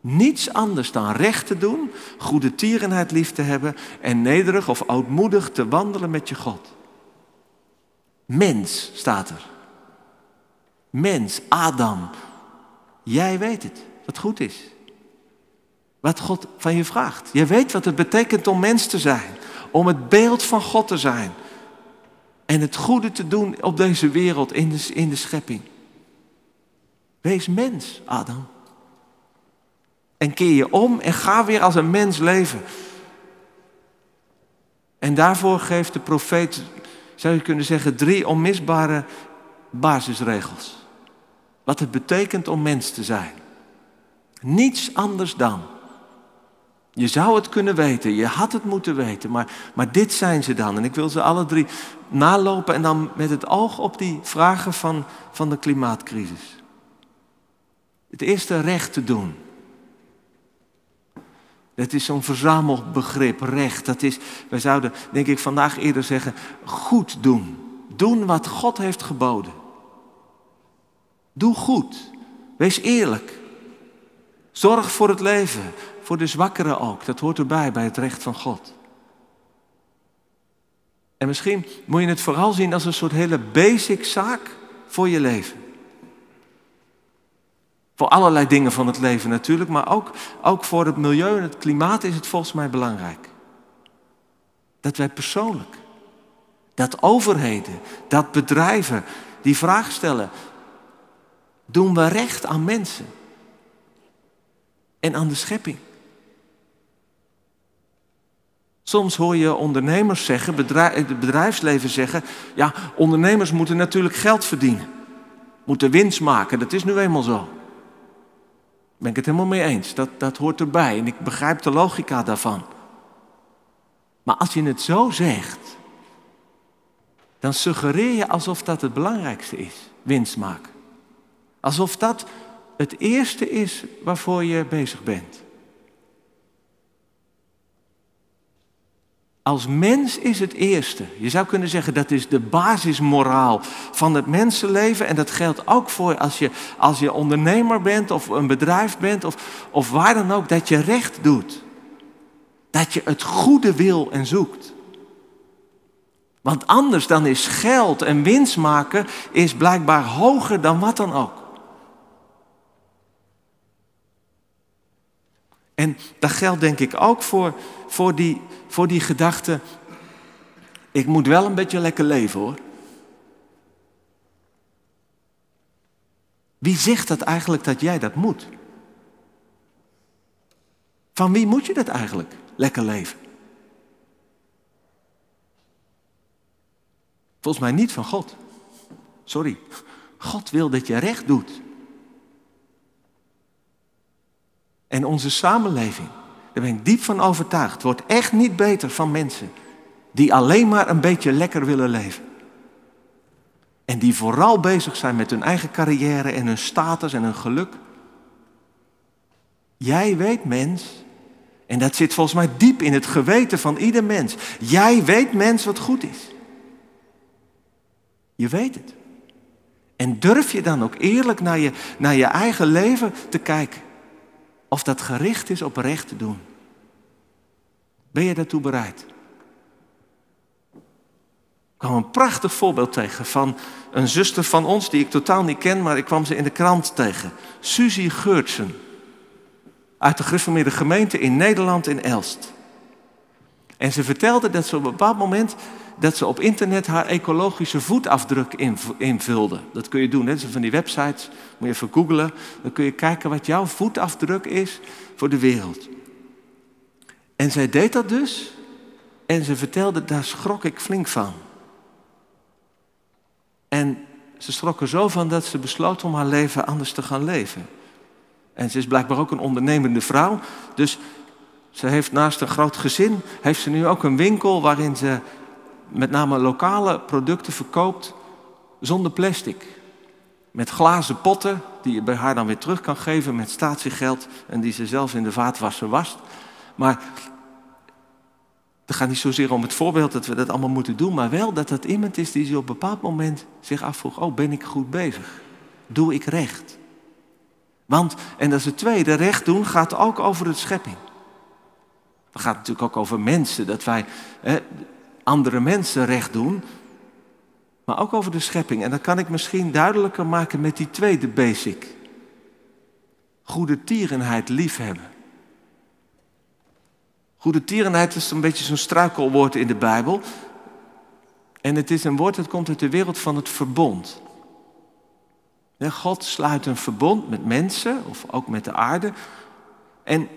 Niets 0.00 0.52
anders 0.52 0.92
dan 0.92 1.12
recht 1.12 1.46
te 1.46 1.58
doen, 1.58 1.90
goede 2.18 2.54
tierenheid 2.54 3.10
lief 3.10 3.32
te 3.32 3.42
hebben 3.42 3.76
en 4.00 4.22
nederig 4.22 4.68
of 4.68 4.82
oudmoedig 4.82 5.50
te 5.50 5.68
wandelen 5.68 6.10
met 6.10 6.28
je 6.28 6.34
God. 6.34 6.72
Mens 8.24 8.90
staat 8.94 9.30
er. 9.30 9.46
Mens, 10.90 11.40
Adam. 11.48 12.10
Jij 13.02 13.38
weet 13.38 13.62
het, 13.62 13.84
wat 14.04 14.18
goed 14.18 14.40
is. 14.40 14.72
Wat 16.04 16.20
God 16.20 16.46
van 16.56 16.76
je 16.76 16.84
vraagt. 16.84 17.30
Je 17.32 17.46
weet 17.46 17.72
wat 17.72 17.84
het 17.84 17.94
betekent 17.94 18.46
om 18.46 18.60
mens 18.60 18.86
te 18.86 18.98
zijn, 18.98 19.36
om 19.70 19.86
het 19.86 20.08
beeld 20.08 20.42
van 20.42 20.60
God 20.60 20.88
te 20.88 20.96
zijn 20.96 21.32
en 22.46 22.60
het 22.60 22.76
goede 22.76 23.12
te 23.12 23.28
doen 23.28 23.62
op 23.62 23.76
deze 23.76 24.08
wereld, 24.08 24.52
in 24.52 24.68
de, 24.68 24.90
in 24.94 25.08
de 25.08 25.16
schepping. 25.16 25.60
Wees 27.20 27.46
mens, 27.46 28.02
Adam. 28.04 28.46
En 30.16 30.34
keer 30.34 30.54
je 30.54 30.72
om 30.72 31.00
en 31.00 31.12
ga 31.12 31.44
weer 31.44 31.62
als 31.62 31.74
een 31.74 31.90
mens 31.90 32.18
leven. 32.18 32.62
En 34.98 35.14
daarvoor 35.14 35.58
geeft 35.58 35.92
de 35.92 36.00
profeet, 36.00 36.62
zou 37.14 37.34
je 37.34 37.40
kunnen 37.40 37.64
zeggen, 37.64 37.96
drie 37.96 38.28
onmisbare 38.28 39.04
basisregels. 39.70 40.76
Wat 41.62 41.78
het 41.78 41.90
betekent 41.90 42.48
om 42.48 42.62
mens 42.62 42.90
te 42.90 43.04
zijn. 43.04 43.32
Niets 44.40 44.94
anders 44.94 45.34
dan. 45.34 45.72
Je 46.96 47.06
zou 47.06 47.34
het 47.34 47.48
kunnen 47.48 47.74
weten, 47.74 48.14
je 48.14 48.26
had 48.26 48.52
het 48.52 48.64
moeten 48.64 48.96
weten, 48.96 49.30
maar, 49.30 49.52
maar 49.74 49.92
dit 49.92 50.12
zijn 50.12 50.42
ze 50.42 50.54
dan. 50.54 50.76
En 50.76 50.84
ik 50.84 50.94
wil 50.94 51.08
ze 51.08 51.22
alle 51.22 51.46
drie 51.46 51.66
nalopen 52.08 52.74
en 52.74 52.82
dan 52.82 53.10
met 53.16 53.30
het 53.30 53.46
oog 53.46 53.78
op 53.78 53.98
die 53.98 54.18
vragen 54.22 54.72
van, 54.72 55.04
van 55.30 55.50
de 55.50 55.58
klimaatcrisis. 55.58 56.62
Het 58.10 58.22
eerste 58.22 58.60
recht 58.60 58.92
te 58.92 59.04
doen. 59.04 59.34
Dat 61.74 61.92
is 61.92 62.04
zo'n 62.04 62.22
verzamelbegrip, 62.22 63.40
recht. 63.40 63.86
Dat 63.86 64.02
is, 64.02 64.18
wij 64.48 64.58
zouden 64.58 64.92
denk 65.12 65.26
ik 65.26 65.38
vandaag 65.38 65.78
eerder 65.78 66.02
zeggen, 66.02 66.34
goed 66.64 67.22
doen. 67.22 67.58
Doen 67.96 68.26
wat 68.26 68.46
God 68.46 68.78
heeft 68.78 69.02
geboden. 69.02 69.52
Doe 71.32 71.54
goed. 71.54 72.10
Wees 72.56 72.80
eerlijk. 72.80 73.38
Zorg 74.52 74.92
voor 74.92 75.08
het 75.08 75.20
leven, 75.20 75.72
voor 76.04 76.16
de 76.16 76.26
zwakkeren 76.26 76.80
ook. 76.80 77.04
Dat 77.04 77.20
hoort 77.20 77.38
erbij 77.38 77.72
bij 77.72 77.84
het 77.84 77.96
recht 77.96 78.22
van 78.22 78.34
God. 78.34 78.74
En 81.16 81.26
misschien 81.26 81.66
moet 81.84 82.00
je 82.00 82.08
het 82.08 82.20
vooral 82.20 82.52
zien 82.52 82.72
als 82.72 82.84
een 82.84 82.92
soort 82.92 83.12
hele 83.12 83.38
basic 83.38 84.04
zaak 84.04 84.56
voor 84.86 85.08
je 85.08 85.20
leven. 85.20 85.62
Voor 87.94 88.08
allerlei 88.08 88.46
dingen 88.46 88.72
van 88.72 88.86
het 88.86 88.98
leven 88.98 89.30
natuurlijk, 89.30 89.70
maar 89.70 89.92
ook, 89.92 90.10
ook 90.42 90.64
voor 90.64 90.86
het 90.86 90.96
milieu 90.96 91.36
en 91.36 91.42
het 91.42 91.58
klimaat 91.58 92.04
is 92.04 92.14
het 92.14 92.26
volgens 92.26 92.52
mij 92.52 92.70
belangrijk. 92.70 93.28
Dat 94.80 94.96
wij 94.96 95.08
persoonlijk, 95.08 95.76
dat 96.74 97.02
overheden, 97.02 97.80
dat 98.08 98.32
bedrijven 98.32 99.04
die 99.42 99.56
vraag 99.56 99.90
stellen, 99.90 100.30
doen 101.66 101.94
we 101.94 102.08
recht 102.08 102.46
aan 102.46 102.64
mensen 102.64 103.06
en 105.00 105.14
aan 105.14 105.28
de 105.28 105.34
schepping? 105.34 105.78
Soms 108.84 109.16
hoor 109.16 109.36
je 109.36 109.54
ondernemers 109.54 110.24
zeggen, 110.24 110.54
het 110.56 111.20
bedrijfsleven 111.20 111.88
zeggen, 111.88 112.22
ja, 112.54 112.72
ondernemers 112.96 113.52
moeten 113.52 113.76
natuurlijk 113.76 114.14
geld 114.14 114.44
verdienen, 114.44 114.88
moeten 115.64 115.90
winst 115.90 116.20
maken, 116.20 116.58
dat 116.58 116.72
is 116.72 116.84
nu 116.84 116.98
eenmaal 116.98 117.22
zo 117.22 117.48
ben 119.04 119.12
ik 119.12 119.16
het 119.16 119.26
helemaal 119.26 119.46
mee 119.58 119.62
eens. 119.62 119.94
Dat, 119.94 120.08
dat 120.18 120.36
hoort 120.36 120.60
erbij 120.60 120.98
en 120.98 121.06
ik 121.06 121.18
begrijp 121.18 121.62
de 121.62 121.70
logica 121.70 122.22
daarvan. 122.22 122.64
Maar 124.22 124.36
als 124.36 124.54
je 124.54 124.62
het 124.62 124.80
zo 124.80 125.10
zegt, 125.10 125.76
dan 127.38 127.52
suggereer 127.52 128.14
je 128.14 128.28
alsof 128.28 128.62
dat 128.62 128.80
het 128.80 128.94
belangrijkste 128.94 129.56
is, 129.56 129.74
winst 130.02 130.36
maken. 130.36 130.72
Alsof 131.60 131.96
dat 131.96 132.26
het 132.76 133.00
eerste 133.00 133.50
is 133.50 133.84
waarvoor 134.02 134.44
je 134.44 134.64
bezig 134.64 135.02
bent. 135.02 135.42
Als 139.44 139.66
mens 139.66 140.18
is 140.18 140.40
het 140.40 140.52
eerste. 140.52 141.04
Je 141.18 141.30
zou 141.30 141.46
kunnen 141.46 141.68
zeggen 141.68 141.94
dat 141.94 142.10
is 142.10 142.28
de 142.28 142.40
basismoraal 142.40 143.60
van 143.92 144.14
het 144.14 144.26
mensenleven. 144.26 145.06
En 145.06 145.16
dat 145.16 145.30
geldt 145.30 145.66
ook 145.66 145.90
voor 145.90 146.18
als 146.18 146.38
je, 146.38 146.50
als 146.78 146.98
je 146.98 147.12
ondernemer 147.12 147.80
bent 147.82 148.10
of 148.10 148.28
een 148.28 148.46
bedrijf 148.46 148.98
bent 148.98 149.24
of, 149.24 149.66
of 149.70 149.90
waar 149.90 150.14
dan 150.14 150.32
ook. 150.32 150.48
Dat 150.48 150.68
je 150.68 150.80
recht 150.80 151.18
doet. 151.22 151.62
Dat 152.70 152.92
je 152.92 153.02
het 153.04 153.22
goede 153.22 153.74
wil 153.74 154.10
en 154.10 154.26
zoekt. 154.26 154.72
Want 156.40 156.66
anders 156.66 157.06
dan 157.06 157.26
is 157.26 157.46
geld 157.46 158.02
en 158.02 158.22
winst 158.22 158.56
maken 158.56 159.06
is 159.30 159.54
blijkbaar 159.54 160.04
hoger 160.04 160.60
dan 160.60 160.78
wat 160.78 160.96
dan 160.96 161.12
ook. 161.12 161.42
En 165.74 165.96
dat 166.18 166.30
geldt 166.30 166.60
denk 166.60 166.78
ik 166.78 167.00
ook 167.00 167.22
voor, 167.22 167.54
voor, 167.86 168.14
die, 168.14 168.40
voor 168.74 168.88
die 168.88 169.00
gedachte, 169.00 169.60
ik 170.90 171.06
moet 171.06 171.26
wel 171.26 171.46
een 171.46 171.54
beetje 171.54 171.78
lekker 171.78 172.04
leven 172.04 172.40
hoor. 172.40 172.58
Wie 176.58 176.76
zegt 176.76 177.08
dat 177.08 177.20
eigenlijk 177.20 177.64
dat 177.64 177.80
jij 177.80 177.98
dat 177.98 178.14
moet? 178.14 178.48
Van 181.12 181.32
wie 181.32 181.46
moet 181.46 181.66
je 181.66 181.74
dat 181.74 181.88
eigenlijk, 181.88 182.34
lekker 182.56 182.82
leven? 182.82 183.18
Volgens 187.40 187.64
mij 187.64 187.72
niet 187.72 187.92
van 187.92 188.04
God. 188.04 188.36
Sorry. 189.24 189.58
God 190.18 190.50
wil 190.50 190.70
dat 190.70 190.86
je 190.86 190.96
recht 190.96 191.26
doet. 191.26 191.60
En 194.86 195.04
onze 195.04 195.30
samenleving, 195.30 196.08
daar 196.54 196.64
ben 196.64 196.76
ik 196.76 196.84
diep 196.84 197.02
van 197.02 197.20
overtuigd, 197.20 197.82
wordt 197.82 198.02
echt 198.06 198.32
niet 198.32 198.56
beter 198.56 198.90
van 198.90 199.10
mensen 199.10 199.52
die 200.12 200.34
alleen 200.34 200.68
maar 200.68 200.88
een 200.88 201.00
beetje 201.00 201.32
lekker 201.32 201.66
willen 201.66 201.88
leven. 201.88 202.24
En 203.84 203.98
die 203.98 204.14
vooral 204.14 204.60
bezig 204.60 204.96
zijn 204.96 205.16
met 205.16 205.30
hun 205.30 205.42
eigen 205.42 205.70
carrière 205.70 206.30
en 206.30 206.46
hun 206.46 206.58
status 206.58 207.12
en 207.12 207.22
hun 207.22 207.34
geluk. 207.34 207.72
Jij 209.76 210.16
weet, 210.16 210.44
mens, 210.44 211.04
en 211.66 211.78
dat 211.78 211.96
zit 211.96 212.14
volgens 212.14 212.36
mij 212.36 212.48
diep 212.56 212.82
in 212.82 212.92
het 212.92 213.06
geweten 213.06 213.58
van 213.58 213.76
ieder 213.76 214.04
mens. 214.04 214.36
Jij 214.60 215.04
weet, 215.04 215.32
mens, 215.32 215.64
wat 215.64 215.78
goed 215.78 216.02
is. 216.02 216.18
Je 218.34 218.48
weet 218.48 218.74
het. 218.74 218.94
En 219.96 220.18
durf 220.18 220.52
je 220.52 220.62
dan 220.62 220.82
ook 220.82 220.94
eerlijk 220.98 221.40
naar 221.40 221.58
je, 221.58 221.72
naar 221.98 222.14
je 222.14 222.24
eigen 222.24 222.66
leven 222.66 223.12
te 223.28 223.38
kijken? 223.38 223.80
Of 224.74 224.82
dat 224.82 225.00
gericht 225.00 225.50
is 225.50 225.62
op 225.62 225.76
recht 225.76 226.08
te 226.08 226.16
doen. 226.16 226.38
Ben 228.10 228.24
je 228.24 228.34
daartoe 228.34 228.60
bereid? 228.60 229.06
Ik 230.74 230.80
kwam 231.76 231.94
een 231.94 232.10
prachtig 232.10 232.52
voorbeeld 232.52 232.92
tegen 232.92 233.24
van 233.24 233.56
een 233.92 234.08
zuster 234.08 234.44
van 234.44 234.66
ons 234.66 234.90
die 234.90 235.00
ik 235.00 235.10
totaal 235.10 235.42
niet 235.42 235.58
ken, 235.58 235.82
maar 235.82 235.96
ik 235.96 236.04
kwam 236.04 236.24
ze 236.24 236.36
in 236.36 236.44
de 236.44 236.50
krant 236.50 236.96
tegen. 236.96 237.32
Suzy 237.60 238.08
Geurtsen. 238.08 238.80
Uit 239.98 240.16
de 240.16 240.22
gereformeerde 240.22 240.70
gemeente 240.70 241.18
in 241.18 241.36
Nederland 241.36 241.86
in 241.86 242.02
Elst. 242.02 242.52
En 243.76 243.92
ze 243.92 244.04
vertelde 244.04 244.50
dat 244.50 244.66
ze 244.66 244.76
op 244.76 244.84
een 244.84 244.90
bepaald 244.90 245.18
moment 245.18 245.54
dat 246.04 246.16
ze 246.16 246.26
op 246.26 246.40
internet 246.40 246.86
haar 246.86 247.06
ecologische 247.06 247.80
voetafdruk 247.80 248.54
invulde. 248.98 249.60
Dat 249.72 249.88
kun 249.88 250.00
je 250.00 250.08
doen, 250.08 250.26
hè? 250.26 250.38
van 250.38 250.60
die 250.60 250.70
websites, 250.70 251.28
moet 251.58 251.68
je 251.68 251.74
even 251.74 251.88
googlen. 251.92 252.30
Dan 252.62 252.72
kun 252.72 252.84
je 252.84 252.90
kijken 252.90 253.30
wat 253.30 253.46
jouw 253.46 253.66
voetafdruk 253.66 254.44
is 254.46 254.80
voor 255.14 255.28
de 255.28 255.38
wereld. 255.38 255.88
En 257.36 257.50
zij 257.50 257.68
deed 257.68 257.92
dat 257.92 258.08
dus. 258.08 258.52
En 259.26 259.44
ze 259.44 259.56
vertelde, 259.56 260.04
daar 260.04 260.24
schrok 260.24 260.64
ik 260.64 260.80
flink 260.80 261.08
van. 261.08 261.32
En 263.68 263.98
ze 264.38 264.52
schrok 264.52 264.80
er 264.80 264.88
zo 264.88 265.08
van 265.08 265.28
dat 265.28 265.44
ze 265.44 265.58
besloot 265.58 266.04
om 266.04 266.14
haar 266.14 266.26
leven 266.26 266.66
anders 266.66 266.92
te 266.92 267.02
gaan 267.02 267.24
leven. 267.24 267.66
En 268.54 268.70
ze 268.70 268.78
is 268.78 268.86
blijkbaar 268.86 269.18
ook 269.18 269.30
een 269.30 269.38
ondernemende 269.38 270.00
vrouw. 270.00 270.40
Dus 270.74 270.98
ze 271.70 271.86
heeft 271.86 272.12
naast 272.12 272.40
een 272.40 272.48
groot 272.48 272.76
gezin, 272.76 273.20
heeft 273.40 273.60
ze 273.60 273.70
nu 273.70 273.86
ook 273.86 274.02
een 274.02 274.16
winkel 274.16 274.62
waarin 274.62 274.96
ze 274.96 275.20
met 275.88 276.10
name 276.10 276.38
lokale 276.38 277.00
producten 277.00 277.52
verkoopt 277.52 278.14
zonder 278.80 279.10
plastic. 279.10 279.66
Met 280.50 280.70
glazen 280.70 281.20
potten 281.20 281.62
die 281.82 281.94
je 281.94 282.02
bij 282.02 282.14
haar 282.14 282.34
dan 282.34 282.46
weer 282.46 282.58
terug 282.58 282.80
kan 282.80 282.96
geven 282.96 283.36
met 283.36 283.50
statiegeld 283.50 284.28
en 284.46 284.60
die 284.60 284.72
ze 284.72 284.86
zelf 284.86 285.14
in 285.14 285.22
de 285.22 285.32
vaatwasser 285.32 285.88
wast. 285.88 286.18
Maar 286.74 287.02
het 288.86 288.96
gaat 288.96 289.08
niet 289.08 289.18
zozeer 289.18 289.52
om 289.52 289.62
het 289.62 289.72
voorbeeld 289.72 290.12
dat 290.12 290.26
we 290.26 290.34
dat 290.34 290.48
allemaal 290.48 290.68
moeten 290.68 290.96
doen, 290.96 291.14
maar 291.14 291.30
wel 291.30 291.52
dat 291.52 291.68
dat 291.68 291.84
iemand 291.84 292.18
is 292.18 292.32
die 292.32 292.46
zich 292.46 292.56
op 292.56 292.68
een 292.68 292.78
bepaald 292.78 293.02
moment 293.02 293.46
zich 293.60 293.82
afvroeg, 293.82 294.20
oh 294.20 294.34
ben 294.34 294.52
ik 294.52 294.62
goed 294.62 294.90
bezig? 294.90 295.40
Doe 295.86 296.14
ik 296.14 296.24
recht? 296.24 296.78
Want, 297.86 298.14
en 298.38 298.50
dat 298.50 298.58
is 298.58 298.64
het 298.64 298.78
tweede, 298.78 299.14
recht 299.14 299.44
doen 299.44 299.66
gaat 299.66 299.94
ook 299.94 300.18
over 300.18 300.44
de 300.44 300.52
schepping. 300.52 300.96
Het 302.32 302.42
gaat 302.42 302.54
natuurlijk 302.54 302.82
ook 302.82 302.96
over 302.96 303.20
mensen, 303.20 303.66
dat 303.66 303.84
wij 303.84 304.04
hè, 304.40 304.58
andere 305.24 305.60
mensen 305.60 306.04
recht 306.04 306.32
doen, 306.32 306.62
maar 307.84 307.98
ook 307.98 308.12
over 308.12 308.30
de 308.30 308.40
schepping. 308.40 308.82
En 308.82 308.90
dat 308.90 309.00
kan 309.00 309.18
ik 309.18 309.28
misschien 309.28 309.72
duidelijker 309.72 310.26
maken 310.26 310.60
met 310.60 310.76
die 310.76 310.90
tweede 310.90 311.28
basic. 311.28 311.86
Goede 313.42 313.84
tierenheid 313.84 314.48
liefhebben. 314.48 315.10
Goede 317.36 317.64
tierenheid 317.64 318.14
is 318.14 318.30
een 318.30 318.40
beetje 318.40 318.64
zo'n 318.64 318.76
struikelwoord 318.76 319.54
in 319.54 319.66
de 319.66 319.74
Bijbel. 319.74 320.20
En 321.60 321.74
het 321.74 321.90
is 321.90 322.04
een 322.04 322.16
woord 322.16 322.34
dat 322.34 322.48
komt 322.48 322.68
uit 322.68 322.78
de 322.78 322.90
wereld 322.90 323.18
van 323.18 323.36
het 323.36 323.48
verbond. 323.48 324.22
God 325.90 326.24
sluit 326.24 326.66
een 326.66 326.76
verbond 326.76 327.30
met 327.30 327.44
mensen 327.44 328.02
of 328.08 328.24
ook 328.30 328.48
met 328.48 328.64
de 328.64 328.72
aarde. 328.72 329.12
En 330.02 330.28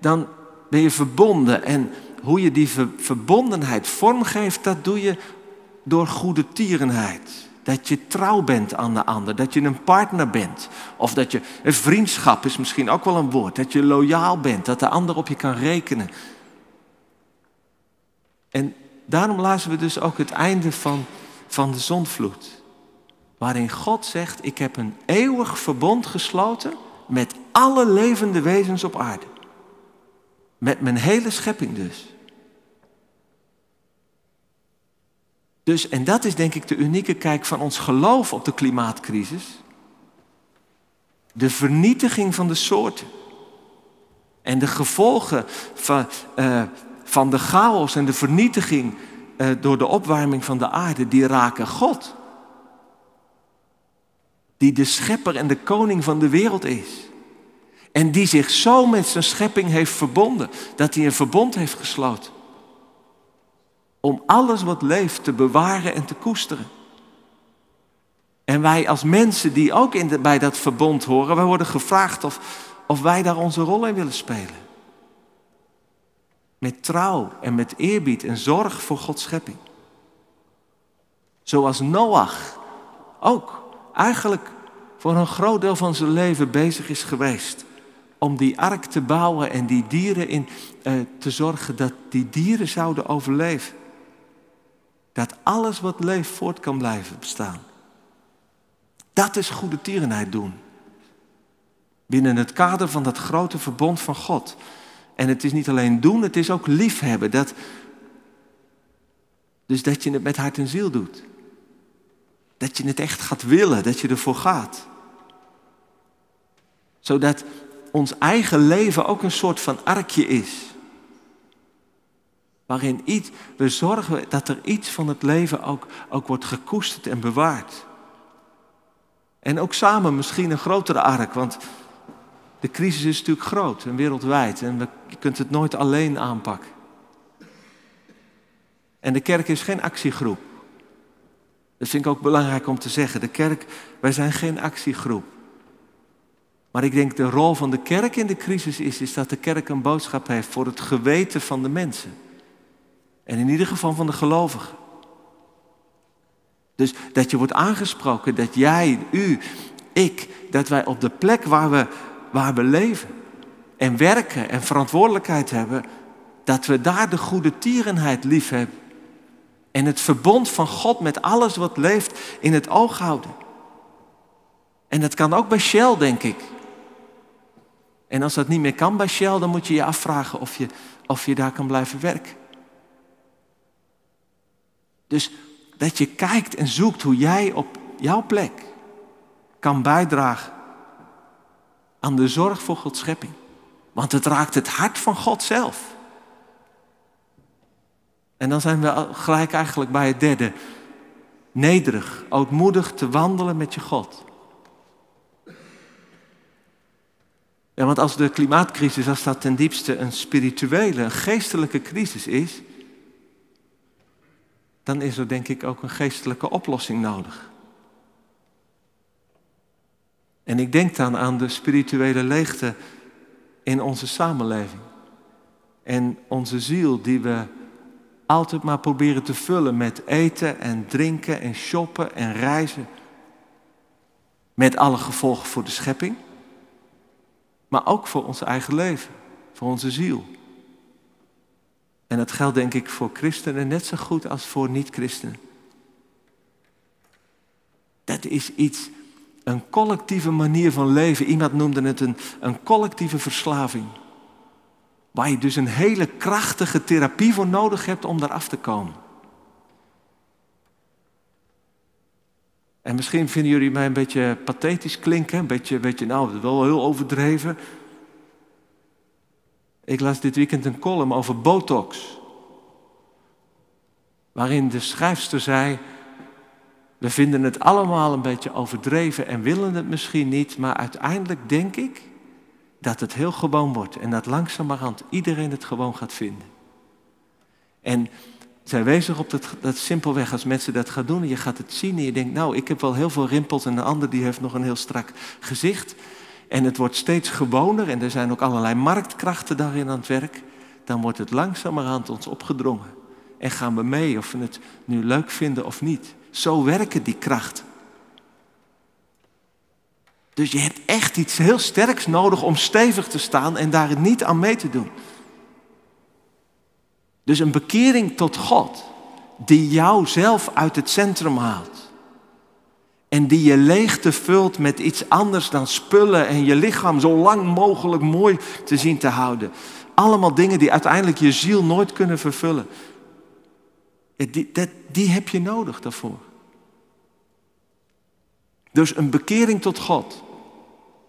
dan 0.00 0.26
ben 0.70 0.80
je 0.80 0.90
verbonden. 0.90 1.64
En 1.64 1.90
hoe 2.28 2.40
je 2.40 2.52
die 2.52 2.68
verbondenheid 2.96 3.86
vormgeeft, 3.86 4.64
dat 4.64 4.84
doe 4.84 5.02
je 5.02 5.16
door 5.82 6.06
goede 6.06 6.48
tierenheid. 6.48 7.48
Dat 7.62 7.88
je 7.88 8.06
trouw 8.06 8.42
bent 8.42 8.74
aan 8.74 8.94
de 8.94 9.04
ander, 9.04 9.36
dat 9.36 9.54
je 9.54 9.60
een 9.60 9.82
partner 9.82 10.30
bent. 10.30 10.68
Of 10.96 11.14
dat 11.14 11.32
je, 11.32 11.40
een 11.62 11.72
vriendschap 11.72 12.44
is 12.44 12.56
misschien 12.56 12.90
ook 12.90 13.04
wel 13.04 13.16
een 13.16 13.30
woord, 13.30 13.56
dat 13.56 13.72
je 13.72 13.82
loyaal 13.82 14.40
bent, 14.40 14.64
dat 14.64 14.80
de 14.80 14.88
ander 14.88 15.16
op 15.16 15.28
je 15.28 15.34
kan 15.34 15.52
rekenen. 15.52 16.10
En 18.50 18.74
daarom 19.06 19.40
lazen 19.40 19.70
we 19.70 19.76
dus 19.76 20.00
ook 20.00 20.18
het 20.18 20.30
einde 20.30 20.72
van, 20.72 21.04
van 21.46 21.72
de 21.72 21.78
zondvloed. 21.78 22.62
Waarin 23.38 23.70
God 23.70 24.06
zegt, 24.06 24.44
ik 24.44 24.58
heb 24.58 24.76
een 24.76 24.94
eeuwig 25.06 25.58
verbond 25.58 26.06
gesloten 26.06 26.72
met 27.06 27.34
alle 27.52 27.86
levende 27.86 28.40
wezens 28.40 28.84
op 28.84 28.98
aarde. 28.98 29.26
Met 30.58 30.80
mijn 30.80 30.96
hele 30.96 31.30
schepping 31.30 31.74
dus. 31.74 32.16
Dus, 35.68 35.88
en 35.88 36.04
dat 36.04 36.24
is 36.24 36.34
denk 36.34 36.54
ik 36.54 36.68
de 36.68 36.76
unieke 36.76 37.14
kijk 37.14 37.44
van 37.44 37.60
ons 37.60 37.78
geloof 37.78 38.32
op 38.32 38.44
de 38.44 38.54
klimaatcrisis. 38.54 39.44
De 41.32 41.50
vernietiging 41.50 42.34
van 42.34 42.48
de 42.48 42.54
soorten. 42.54 43.06
En 44.42 44.58
de 44.58 44.66
gevolgen 44.66 45.44
van, 45.74 46.06
uh, 46.36 46.62
van 47.04 47.30
de 47.30 47.38
chaos 47.38 47.96
en 47.96 48.04
de 48.04 48.12
vernietiging 48.12 48.94
uh, 49.38 49.48
door 49.60 49.78
de 49.78 49.86
opwarming 49.86 50.44
van 50.44 50.58
de 50.58 50.70
aarde, 50.70 51.08
die 51.08 51.26
raken 51.26 51.66
God. 51.66 52.14
Die 54.56 54.72
de 54.72 54.84
schepper 54.84 55.36
en 55.36 55.46
de 55.46 55.56
koning 55.56 56.04
van 56.04 56.18
de 56.18 56.28
wereld 56.28 56.64
is. 56.64 56.88
En 57.92 58.10
die 58.10 58.26
zich 58.26 58.50
zo 58.50 58.86
met 58.86 59.06
zijn 59.06 59.24
schepping 59.24 59.68
heeft 59.68 59.92
verbonden, 59.92 60.50
dat 60.76 60.94
hij 60.94 61.04
een 61.04 61.12
verbond 61.12 61.54
heeft 61.54 61.74
gesloten 61.74 62.36
om 64.00 64.22
alles 64.26 64.62
wat 64.62 64.82
leeft 64.82 65.24
te 65.24 65.32
bewaren 65.32 65.94
en 65.94 66.04
te 66.04 66.14
koesteren. 66.14 66.66
En 68.44 68.60
wij 68.60 68.88
als 68.88 69.02
mensen 69.02 69.52
die 69.52 69.72
ook 69.72 69.94
in 69.94 70.08
de, 70.08 70.18
bij 70.18 70.38
dat 70.38 70.56
verbond 70.56 71.04
horen, 71.04 71.36
wij 71.36 71.44
worden 71.44 71.66
gevraagd 71.66 72.24
of, 72.24 72.64
of 72.86 73.00
wij 73.00 73.22
daar 73.22 73.36
onze 73.36 73.60
rol 73.60 73.86
in 73.86 73.94
willen 73.94 74.12
spelen. 74.12 74.66
Met 76.58 76.82
trouw 76.82 77.32
en 77.40 77.54
met 77.54 77.74
eerbied 77.76 78.24
en 78.24 78.36
zorg 78.36 78.82
voor 78.82 78.98
Gods 78.98 79.22
schepping. 79.22 79.56
Zoals 81.42 81.80
Noach 81.80 82.58
ook 83.20 83.62
eigenlijk 83.94 84.50
voor 84.98 85.16
een 85.16 85.26
groot 85.26 85.60
deel 85.60 85.76
van 85.76 85.94
zijn 85.94 86.10
leven 86.10 86.50
bezig 86.50 86.88
is 86.88 87.02
geweest 87.02 87.64
om 88.18 88.36
die 88.36 88.60
ark 88.60 88.84
te 88.84 89.00
bouwen 89.00 89.50
en 89.50 89.66
die 89.66 89.84
dieren 89.88 90.28
in, 90.28 90.48
uh, 90.82 90.92
te 91.18 91.30
zorgen 91.30 91.76
dat 91.76 91.92
die 92.08 92.28
dieren 92.30 92.68
zouden 92.68 93.08
overleven. 93.08 93.77
Dat 95.18 95.34
alles 95.42 95.80
wat 95.80 96.04
leeft 96.04 96.30
voort 96.30 96.60
kan 96.60 96.78
blijven 96.78 97.18
bestaan. 97.18 97.60
Dat 99.12 99.36
is 99.36 99.50
goede 99.50 99.80
tierenheid 99.80 100.32
doen. 100.32 100.54
Binnen 102.06 102.36
het 102.36 102.52
kader 102.52 102.88
van 102.88 103.02
dat 103.02 103.18
grote 103.18 103.58
verbond 103.58 104.00
van 104.00 104.14
God. 104.14 104.56
En 105.14 105.28
het 105.28 105.44
is 105.44 105.52
niet 105.52 105.68
alleen 105.68 106.00
doen, 106.00 106.22
het 106.22 106.36
is 106.36 106.50
ook 106.50 106.66
liefhebben. 106.66 107.30
Dat, 107.30 107.54
dus 109.66 109.82
dat 109.82 110.02
je 110.02 110.10
het 110.10 110.22
met 110.22 110.36
hart 110.36 110.58
en 110.58 110.68
ziel 110.68 110.90
doet. 110.90 111.22
Dat 112.56 112.76
je 112.76 112.86
het 112.86 113.00
echt 113.00 113.20
gaat 113.20 113.42
willen, 113.42 113.82
dat 113.82 114.00
je 114.00 114.08
ervoor 114.08 114.34
gaat. 114.34 114.86
Zodat 117.00 117.44
ons 117.90 118.18
eigen 118.18 118.66
leven 118.66 119.06
ook 119.06 119.22
een 119.22 119.30
soort 119.30 119.60
van 119.60 119.78
arkje 119.84 120.26
is. 120.26 120.67
Waarin 122.68 123.00
iets, 123.04 123.30
we 123.56 123.68
zorgen 123.68 124.24
dat 124.28 124.48
er 124.48 124.58
iets 124.62 124.90
van 124.90 125.08
het 125.08 125.22
leven 125.22 125.62
ook, 125.62 125.86
ook 126.08 126.26
wordt 126.26 126.44
gekoesterd 126.44 127.06
en 127.06 127.20
bewaard. 127.20 127.86
En 129.38 129.60
ook 129.60 129.74
samen 129.74 130.16
misschien 130.16 130.50
een 130.50 130.58
grotere 130.58 131.02
ark, 131.02 131.32
want 131.34 131.58
de 132.60 132.70
crisis 132.70 133.04
is 133.04 133.18
natuurlijk 133.18 133.46
groot 133.46 133.84
en 133.84 133.96
wereldwijd 133.96 134.62
en 134.62 134.78
we, 134.78 134.88
je 135.06 135.16
kunt 135.16 135.38
het 135.38 135.50
nooit 135.50 135.74
alleen 135.74 136.18
aanpakken. 136.18 136.70
En 139.00 139.12
de 139.12 139.20
kerk 139.20 139.48
is 139.48 139.62
geen 139.62 139.82
actiegroep. 139.82 140.38
Dat 141.78 141.88
vind 141.88 142.04
ik 142.04 142.10
ook 142.10 142.20
belangrijk 142.20 142.66
om 142.66 142.78
te 142.78 142.88
zeggen. 142.88 143.20
De 143.20 143.28
kerk, 143.28 143.66
wij 144.00 144.12
zijn 144.12 144.32
geen 144.32 144.60
actiegroep. 144.60 145.24
Maar 146.70 146.84
ik 146.84 146.92
denk 146.92 147.16
de 147.16 147.30
rol 147.30 147.54
van 147.54 147.70
de 147.70 147.82
kerk 147.82 148.16
in 148.16 148.26
de 148.26 148.36
crisis 148.36 148.80
is, 148.80 149.00
is 149.00 149.14
dat 149.14 149.30
de 149.30 149.36
kerk 149.36 149.68
een 149.68 149.82
boodschap 149.82 150.26
heeft 150.26 150.48
voor 150.48 150.66
het 150.66 150.80
geweten 150.80 151.40
van 151.40 151.62
de 151.62 151.68
mensen. 151.68 152.26
En 153.28 153.38
in 153.38 153.48
ieder 153.48 153.66
geval 153.66 153.92
van 153.92 154.06
de 154.06 154.12
gelovigen. 154.12 154.74
Dus 156.74 156.94
dat 157.12 157.30
je 157.30 157.36
wordt 157.36 157.52
aangesproken, 157.52 158.34
dat 158.34 158.54
jij, 158.54 158.98
u, 159.10 159.38
ik, 159.92 160.28
dat 160.50 160.68
wij 160.68 160.84
op 160.84 161.00
de 161.00 161.08
plek 161.10 161.44
waar 161.44 161.70
we, 161.70 161.86
waar 162.30 162.54
we 162.54 162.62
leven 162.62 163.08
en 163.76 163.96
werken 163.96 164.50
en 164.50 164.62
verantwoordelijkheid 164.62 165.50
hebben, 165.50 165.84
dat 166.44 166.66
we 166.66 166.80
daar 166.80 167.10
de 167.10 167.18
goede 167.18 167.58
tierenheid 167.58 168.24
lief 168.24 168.48
hebben. 168.48 168.78
En 169.70 169.84
het 169.84 170.00
verbond 170.00 170.48
van 170.48 170.66
God 170.66 171.00
met 171.00 171.22
alles 171.22 171.56
wat 171.56 171.76
leeft 171.76 172.18
in 172.40 172.52
het 172.52 172.68
oog 172.68 172.98
houden. 172.98 173.34
En 174.88 175.00
dat 175.00 175.14
kan 175.14 175.32
ook 175.32 175.48
bij 175.48 175.58
Shell, 175.58 175.96
denk 175.96 176.22
ik. 176.22 176.40
En 178.06 178.22
als 178.22 178.34
dat 178.34 178.48
niet 178.48 178.60
meer 178.60 178.74
kan 178.74 178.96
bij 178.96 179.08
Shell, 179.08 179.38
dan 179.38 179.50
moet 179.50 179.66
je 179.66 179.74
je 179.74 179.84
afvragen 179.84 180.40
of 180.40 180.56
je, 180.56 180.66
of 181.06 181.26
je 181.26 181.34
daar 181.34 181.52
kan 181.52 181.66
blijven 181.66 182.00
werken. 182.00 182.37
Dus 185.08 185.30
dat 185.76 185.98
je 185.98 186.06
kijkt 186.06 186.54
en 186.54 186.66
zoekt 186.66 187.02
hoe 187.02 187.16
jij 187.16 187.52
op 187.52 187.78
jouw 187.96 188.26
plek 188.26 188.64
kan 189.58 189.82
bijdragen 189.82 190.52
aan 192.00 192.16
de 192.16 192.28
zorg 192.28 192.62
voor 192.62 192.76
Gods 192.76 192.98
schepping. 192.98 193.32
Want 193.92 194.12
het 194.12 194.26
raakt 194.26 194.54
het 194.54 194.68
hart 194.68 194.98
van 194.98 195.16
God 195.16 195.42
zelf. 195.42 195.96
En 198.36 198.48
dan 198.48 198.60
zijn 198.60 198.80
we 198.80 199.08
gelijk 199.12 199.52
eigenlijk 199.52 199.90
bij 199.90 200.06
het 200.06 200.20
derde. 200.20 200.52
Nederig, 201.52 202.24
ootmoedig 202.28 202.92
te 202.92 203.08
wandelen 203.08 203.56
met 203.56 203.74
je 203.74 203.80
God. 203.80 204.24
Ja, 207.74 207.84
want 207.84 207.98
als 207.98 208.16
de 208.16 208.28
klimaatcrisis, 208.28 209.08
als 209.08 209.22
dat 209.22 209.40
ten 209.40 209.54
diepste 209.54 209.96
een 209.96 210.12
spirituele, 210.12 211.02
een 211.02 211.10
geestelijke 211.10 211.82
crisis 211.82 212.26
is, 212.26 212.62
dan 214.88 215.02
is 215.02 215.18
er 215.18 215.28
denk 215.28 215.48
ik 215.48 215.64
ook 215.64 215.82
een 215.82 215.90
geestelijke 215.90 216.50
oplossing 216.50 217.00
nodig. 217.00 217.50
En 220.44 220.58
ik 220.58 220.72
denk 220.72 220.96
dan 220.96 221.16
aan 221.16 221.38
de 221.38 221.48
spirituele 221.48 222.22
leegte 222.22 222.74
in 223.62 223.82
onze 223.82 224.06
samenleving. 224.06 224.80
En 225.82 226.18
onze 226.28 226.60
ziel 226.60 227.02
die 227.02 227.20
we 227.20 227.44
altijd 228.26 228.62
maar 228.62 228.78
proberen 228.78 229.22
te 229.22 229.34
vullen 229.34 229.76
met 229.76 230.06
eten 230.06 230.60
en 230.60 230.86
drinken 230.86 231.40
en 231.40 231.54
shoppen 231.54 232.14
en 232.14 232.32
reizen. 232.32 232.86
Met 234.54 234.76
alle 234.76 234.96
gevolgen 234.96 235.46
voor 235.46 235.64
de 235.64 235.70
schepping. 235.70 236.16
Maar 237.68 237.86
ook 237.86 238.06
voor 238.06 238.24
ons 238.24 238.42
eigen 238.42 238.74
leven, 238.74 239.14
voor 239.52 239.68
onze 239.68 239.90
ziel. 239.90 240.24
En 242.08 242.16
dat 242.16 242.32
geldt 242.32 242.54
denk 242.54 242.74
ik 242.74 242.88
voor 242.88 243.10
christenen 243.12 243.68
net 243.68 243.86
zo 243.86 243.96
goed 243.96 244.28
als 244.28 244.46
voor 244.46 244.70
niet-christenen. 244.70 245.36
Dat 248.04 248.24
is 248.24 248.54
iets, 248.54 248.90
een 249.44 249.70
collectieve 249.70 250.30
manier 250.30 250.72
van 250.72 250.92
leven. 250.92 251.26
Iemand 251.26 251.52
noemde 251.52 251.82
het 251.82 252.00
een, 252.00 252.16
een 252.40 252.62
collectieve 252.62 253.18
verslaving. 253.18 253.84
Waar 255.10 255.30
je 255.30 255.38
dus 255.38 255.56
een 255.56 255.66
hele 255.66 256.06
krachtige 256.06 256.84
therapie 256.84 257.34
voor 257.34 257.46
nodig 257.46 257.86
hebt 257.86 258.04
om 258.04 258.20
daar 258.20 258.32
af 258.32 258.48
te 258.48 258.56
komen. 258.56 258.94
En 262.82 262.94
misschien 262.94 263.28
vinden 263.28 263.52
jullie 263.52 263.70
mij 263.70 263.86
een 263.86 263.92
beetje 263.92 264.36
pathetisch 264.44 264.98
klinken, 264.98 265.38
een 265.38 265.46
beetje, 265.46 265.78
beetje 265.78 266.06
nou, 266.06 266.40
wel 266.40 266.64
heel 266.64 266.82
overdreven. 266.82 267.58
Ik 269.88 270.00
las 270.00 270.20
dit 270.20 270.36
weekend 270.36 270.64
een 270.64 270.78
column 270.78 271.12
over 271.12 271.40
botox. 271.40 272.18
Waarin 274.32 274.68
de 274.68 274.80
schrijfster 274.80 275.40
zei: 275.40 275.78
We 276.98 277.10
vinden 277.10 277.42
het 277.42 277.58
allemaal 277.58 278.12
een 278.12 278.22
beetje 278.22 278.52
overdreven 278.52 279.26
en 279.26 279.42
willen 279.42 279.74
het 279.74 279.88
misschien 279.88 280.28
niet, 280.28 280.58
maar 280.58 280.74
uiteindelijk 280.74 281.48
denk 281.48 281.76
ik 281.76 282.02
dat 282.80 283.00
het 283.00 283.14
heel 283.14 283.32
gewoon 283.32 283.72
wordt 283.72 283.96
en 283.96 284.10
dat 284.10 284.26
langzamerhand 284.26 285.02
iedereen 285.10 285.50
het 285.50 285.64
gewoon 285.64 285.96
gaat 285.96 286.12
vinden. 286.12 286.46
En 287.80 288.08
zij 288.64 288.84
wezen 288.84 289.18
op 289.18 289.30
dat, 289.30 289.56
dat 289.60 289.76
simpelweg 289.76 290.32
als 290.32 290.44
mensen 290.44 290.72
dat 290.72 290.90
gaan 290.90 291.06
doen 291.06 291.22
en 291.22 291.28
je 291.28 291.36
gaat 291.36 291.58
het 291.58 291.72
zien 291.72 291.96
en 291.96 292.04
je 292.04 292.12
denkt, 292.12 292.34
nou, 292.34 292.56
ik 292.56 292.68
heb 292.68 292.80
wel 292.80 292.94
heel 292.94 293.10
veel 293.10 293.28
rimpels 293.28 293.66
en 293.66 293.72
een 293.72 293.84
ander 293.84 294.10
die 294.10 294.22
heeft 294.22 294.40
nog 294.40 294.54
een 294.54 294.62
heel 294.62 294.76
strak 294.76 295.12
gezicht. 295.40 295.94
En 296.48 296.64
het 296.64 296.76
wordt 296.76 296.96
steeds 296.96 297.28
gewoner 297.28 297.88
en 297.88 298.02
er 298.02 298.10
zijn 298.10 298.30
ook 298.30 298.42
allerlei 298.42 298.74
marktkrachten 298.74 299.56
daarin 299.56 299.88
aan 299.88 299.98
het 299.98 300.06
werk. 300.06 300.42
Dan 300.84 301.00
wordt 301.00 301.18
het 301.18 301.30
langzamerhand 301.30 302.08
ons 302.08 302.26
opgedrongen. 302.26 302.96
En 303.38 303.50
gaan 303.50 303.74
we 303.74 303.82
mee 303.82 304.18
of 304.18 304.32
we 304.32 304.38
het 304.38 304.60
nu 304.84 305.04
leuk 305.04 305.30
vinden 305.30 305.66
of 305.66 305.80
niet. 305.80 306.14
Zo 306.30 306.64
werken 306.64 307.02
die 307.02 307.14
krachten. 307.14 307.64
Dus 310.34 310.52
je 310.52 310.58
hebt 310.58 310.80
echt 310.86 311.16
iets 311.16 311.36
heel 311.36 311.58
sterks 311.58 312.06
nodig 312.06 312.42
om 312.42 312.56
stevig 312.56 313.08
te 313.08 313.18
staan 313.18 313.56
en 313.56 313.70
daar 313.70 313.98
niet 313.98 314.24
aan 314.24 314.38
mee 314.38 314.56
te 314.56 314.70
doen. 314.70 314.90
Dus 317.24 317.38
een 317.38 317.50
bekering 317.50 318.16
tot 318.16 318.36
God, 318.36 318.84
die 319.36 319.68
jou 319.68 320.06
zelf 320.06 320.50
uit 320.54 320.76
het 320.76 320.90
centrum 320.90 321.36
haalt. 321.36 321.87
En 323.08 323.26
die 323.26 323.42
je 323.42 323.56
leegte 323.56 324.12
vult 324.12 324.58
met 324.58 324.78
iets 324.78 325.08
anders 325.08 325.50
dan 325.50 325.66
spullen 325.66 326.26
en 326.26 326.44
je 326.44 326.54
lichaam 326.54 327.00
zo 327.00 327.16
lang 327.16 327.54
mogelijk 327.54 328.02
mooi 328.02 328.36
te 328.64 328.76
zien 328.76 328.98
te 328.98 329.08
houden. 329.08 329.52
Allemaal 329.94 330.34
dingen 330.34 330.58
die 330.58 330.72
uiteindelijk 330.72 331.18
je 331.18 331.32
ziel 331.32 331.64
nooit 331.64 331.92
kunnen 331.92 332.18
vervullen. 332.18 332.66
Die, 334.16 334.50
dat, 334.52 334.68
die 334.92 335.08
heb 335.08 335.28
je 335.28 335.40
nodig 335.40 335.80
daarvoor. 335.80 336.18
Dus 338.72 338.96
een 338.96 339.10
bekering 339.10 339.62
tot 339.62 339.78
God, 339.78 340.24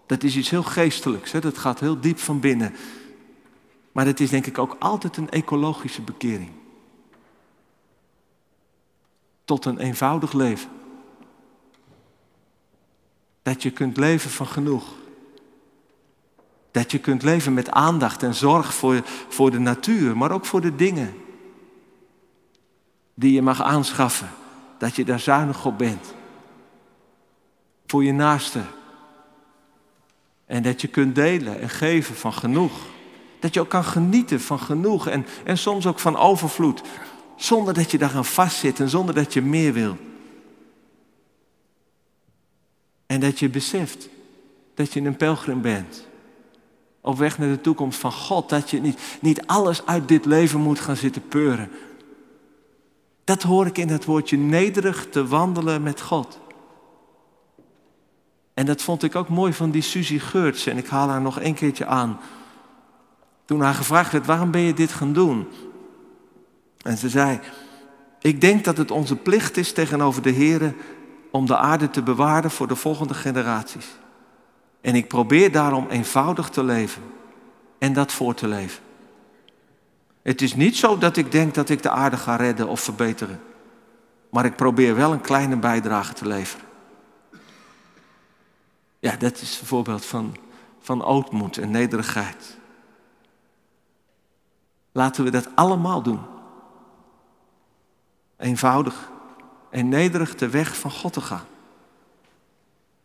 dat 0.06 0.22
is 0.22 0.36
iets 0.36 0.50
heel 0.50 0.62
geestelijks. 0.62 1.32
Hè? 1.32 1.40
Dat 1.40 1.58
gaat 1.58 1.80
heel 1.80 2.00
diep 2.00 2.18
van 2.18 2.40
binnen. 2.40 2.74
Maar 3.92 4.06
het 4.06 4.20
is 4.20 4.30
denk 4.30 4.46
ik 4.46 4.58
ook 4.58 4.76
altijd 4.78 5.16
een 5.16 5.30
ecologische 5.30 6.02
bekering. 6.02 6.50
Tot 9.44 9.64
een 9.64 9.78
eenvoudig 9.78 10.32
leven. 10.32 10.79
Dat 13.42 13.62
je 13.62 13.70
kunt 13.70 13.96
leven 13.96 14.30
van 14.30 14.46
genoeg. 14.46 14.84
Dat 16.70 16.90
je 16.90 16.98
kunt 16.98 17.22
leven 17.22 17.54
met 17.54 17.70
aandacht 17.70 18.22
en 18.22 18.34
zorg 18.34 18.74
voor, 18.74 19.02
voor 19.28 19.50
de 19.50 19.58
natuur, 19.58 20.16
maar 20.16 20.30
ook 20.30 20.46
voor 20.46 20.60
de 20.60 20.76
dingen 20.76 21.14
die 23.14 23.32
je 23.32 23.42
mag 23.42 23.62
aanschaffen. 23.62 24.30
Dat 24.78 24.96
je 24.96 25.04
daar 25.04 25.20
zuinig 25.20 25.66
op 25.66 25.78
bent. 25.78 26.14
Voor 27.86 28.04
je 28.04 28.12
naaste. 28.12 28.60
En 30.46 30.62
dat 30.62 30.80
je 30.80 30.88
kunt 30.88 31.14
delen 31.14 31.60
en 31.60 31.68
geven 31.68 32.14
van 32.14 32.32
genoeg. 32.32 32.72
Dat 33.40 33.54
je 33.54 33.60
ook 33.60 33.68
kan 33.68 33.84
genieten 33.84 34.40
van 34.40 34.58
genoeg 34.58 35.06
en, 35.06 35.26
en 35.44 35.58
soms 35.58 35.86
ook 35.86 35.98
van 35.98 36.16
overvloed. 36.16 36.82
Zonder 37.36 37.74
dat 37.74 37.90
je 37.90 37.98
daaraan 37.98 38.24
vastzit 38.24 38.80
en 38.80 38.88
zonder 38.88 39.14
dat 39.14 39.32
je 39.32 39.42
meer 39.42 39.72
wil. 39.72 39.96
En 43.10 43.20
dat 43.20 43.38
je 43.38 43.48
beseft 43.48 44.08
dat 44.74 44.92
je 44.92 45.00
een 45.00 45.16
pelgrim 45.16 45.60
bent. 45.60 46.06
Op 47.00 47.18
weg 47.18 47.38
naar 47.38 47.48
de 47.48 47.60
toekomst 47.60 47.98
van 47.98 48.12
God. 48.12 48.48
Dat 48.48 48.70
je 48.70 48.80
niet, 48.80 49.00
niet 49.20 49.46
alles 49.46 49.86
uit 49.86 50.08
dit 50.08 50.24
leven 50.24 50.60
moet 50.60 50.80
gaan 50.80 50.96
zitten 50.96 51.28
peuren. 51.28 51.70
Dat 53.24 53.42
hoor 53.42 53.66
ik 53.66 53.78
in 53.78 53.88
het 53.88 54.04
woordje 54.04 54.36
nederig 54.36 55.08
te 55.08 55.26
wandelen 55.26 55.82
met 55.82 56.00
God. 56.00 56.38
En 58.54 58.66
dat 58.66 58.82
vond 58.82 59.02
ik 59.02 59.14
ook 59.14 59.28
mooi 59.28 59.52
van 59.52 59.70
die 59.70 59.82
Suzy 59.82 60.18
Geurts. 60.18 60.66
En 60.66 60.76
ik 60.76 60.86
haal 60.86 61.08
haar 61.08 61.20
nog 61.20 61.40
een 61.40 61.54
keertje 61.54 61.86
aan. 61.86 62.20
Toen 63.44 63.60
haar 63.60 63.74
gevraagd 63.74 64.12
werd, 64.12 64.26
waarom 64.26 64.50
ben 64.50 64.60
je 64.60 64.74
dit 64.74 64.92
gaan 64.92 65.12
doen? 65.12 65.48
En 66.82 66.96
ze 66.98 67.08
zei, 67.08 67.40
ik 68.20 68.40
denk 68.40 68.64
dat 68.64 68.76
het 68.76 68.90
onze 68.90 69.16
plicht 69.16 69.56
is 69.56 69.72
tegenover 69.72 70.22
de 70.22 70.30
Heer 70.30 70.74
om 71.30 71.46
de 71.46 71.56
aarde 71.56 71.90
te 71.90 72.02
bewaren 72.02 72.50
voor 72.50 72.66
de 72.66 72.76
volgende 72.76 73.14
generaties. 73.14 73.86
En 74.80 74.94
ik 74.94 75.08
probeer 75.08 75.52
daarom 75.52 75.86
eenvoudig 75.88 76.48
te 76.48 76.64
leven 76.64 77.02
en 77.78 77.92
dat 77.92 78.12
voor 78.12 78.34
te 78.34 78.48
leven. 78.48 78.82
Het 80.22 80.42
is 80.42 80.54
niet 80.54 80.76
zo 80.76 80.98
dat 80.98 81.16
ik 81.16 81.32
denk 81.32 81.54
dat 81.54 81.68
ik 81.68 81.82
de 81.82 81.90
aarde 81.90 82.16
ga 82.16 82.36
redden 82.36 82.68
of 82.68 82.80
verbeteren, 82.80 83.40
maar 84.30 84.44
ik 84.44 84.56
probeer 84.56 84.94
wel 84.94 85.12
een 85.12 85.20
kleine 85.20 85.56
bijdrage 85.56 86.12
te 86.12 86.26
leveren. 86.26 86.66
Ja, 88.98 89.16
dat 89.16 89.40
is 89.40 89.60
een 89.60 89.66
voorbeeld 89.66 90.04
van, 90.04 90.36
van 90.80 91.04
ootmoed 91.04 91.58
en 91.58 91.70
nederigheid. 91.70 92.58
Laten 94.92 95.24
we 95.24 95.30
dat 95.30 95.48
allemaal 95.54 96.02
doen. 96.02 96.20
Eenvoudig 98.36 99.10
en 99.70 99.88
nederig 99.88 100.34
de 100.34 100.48
weg 100.48 100.76
van 100.76 100.90
God 100.90 101.12
te 101.12 101.20
gaan. 101.20 101.44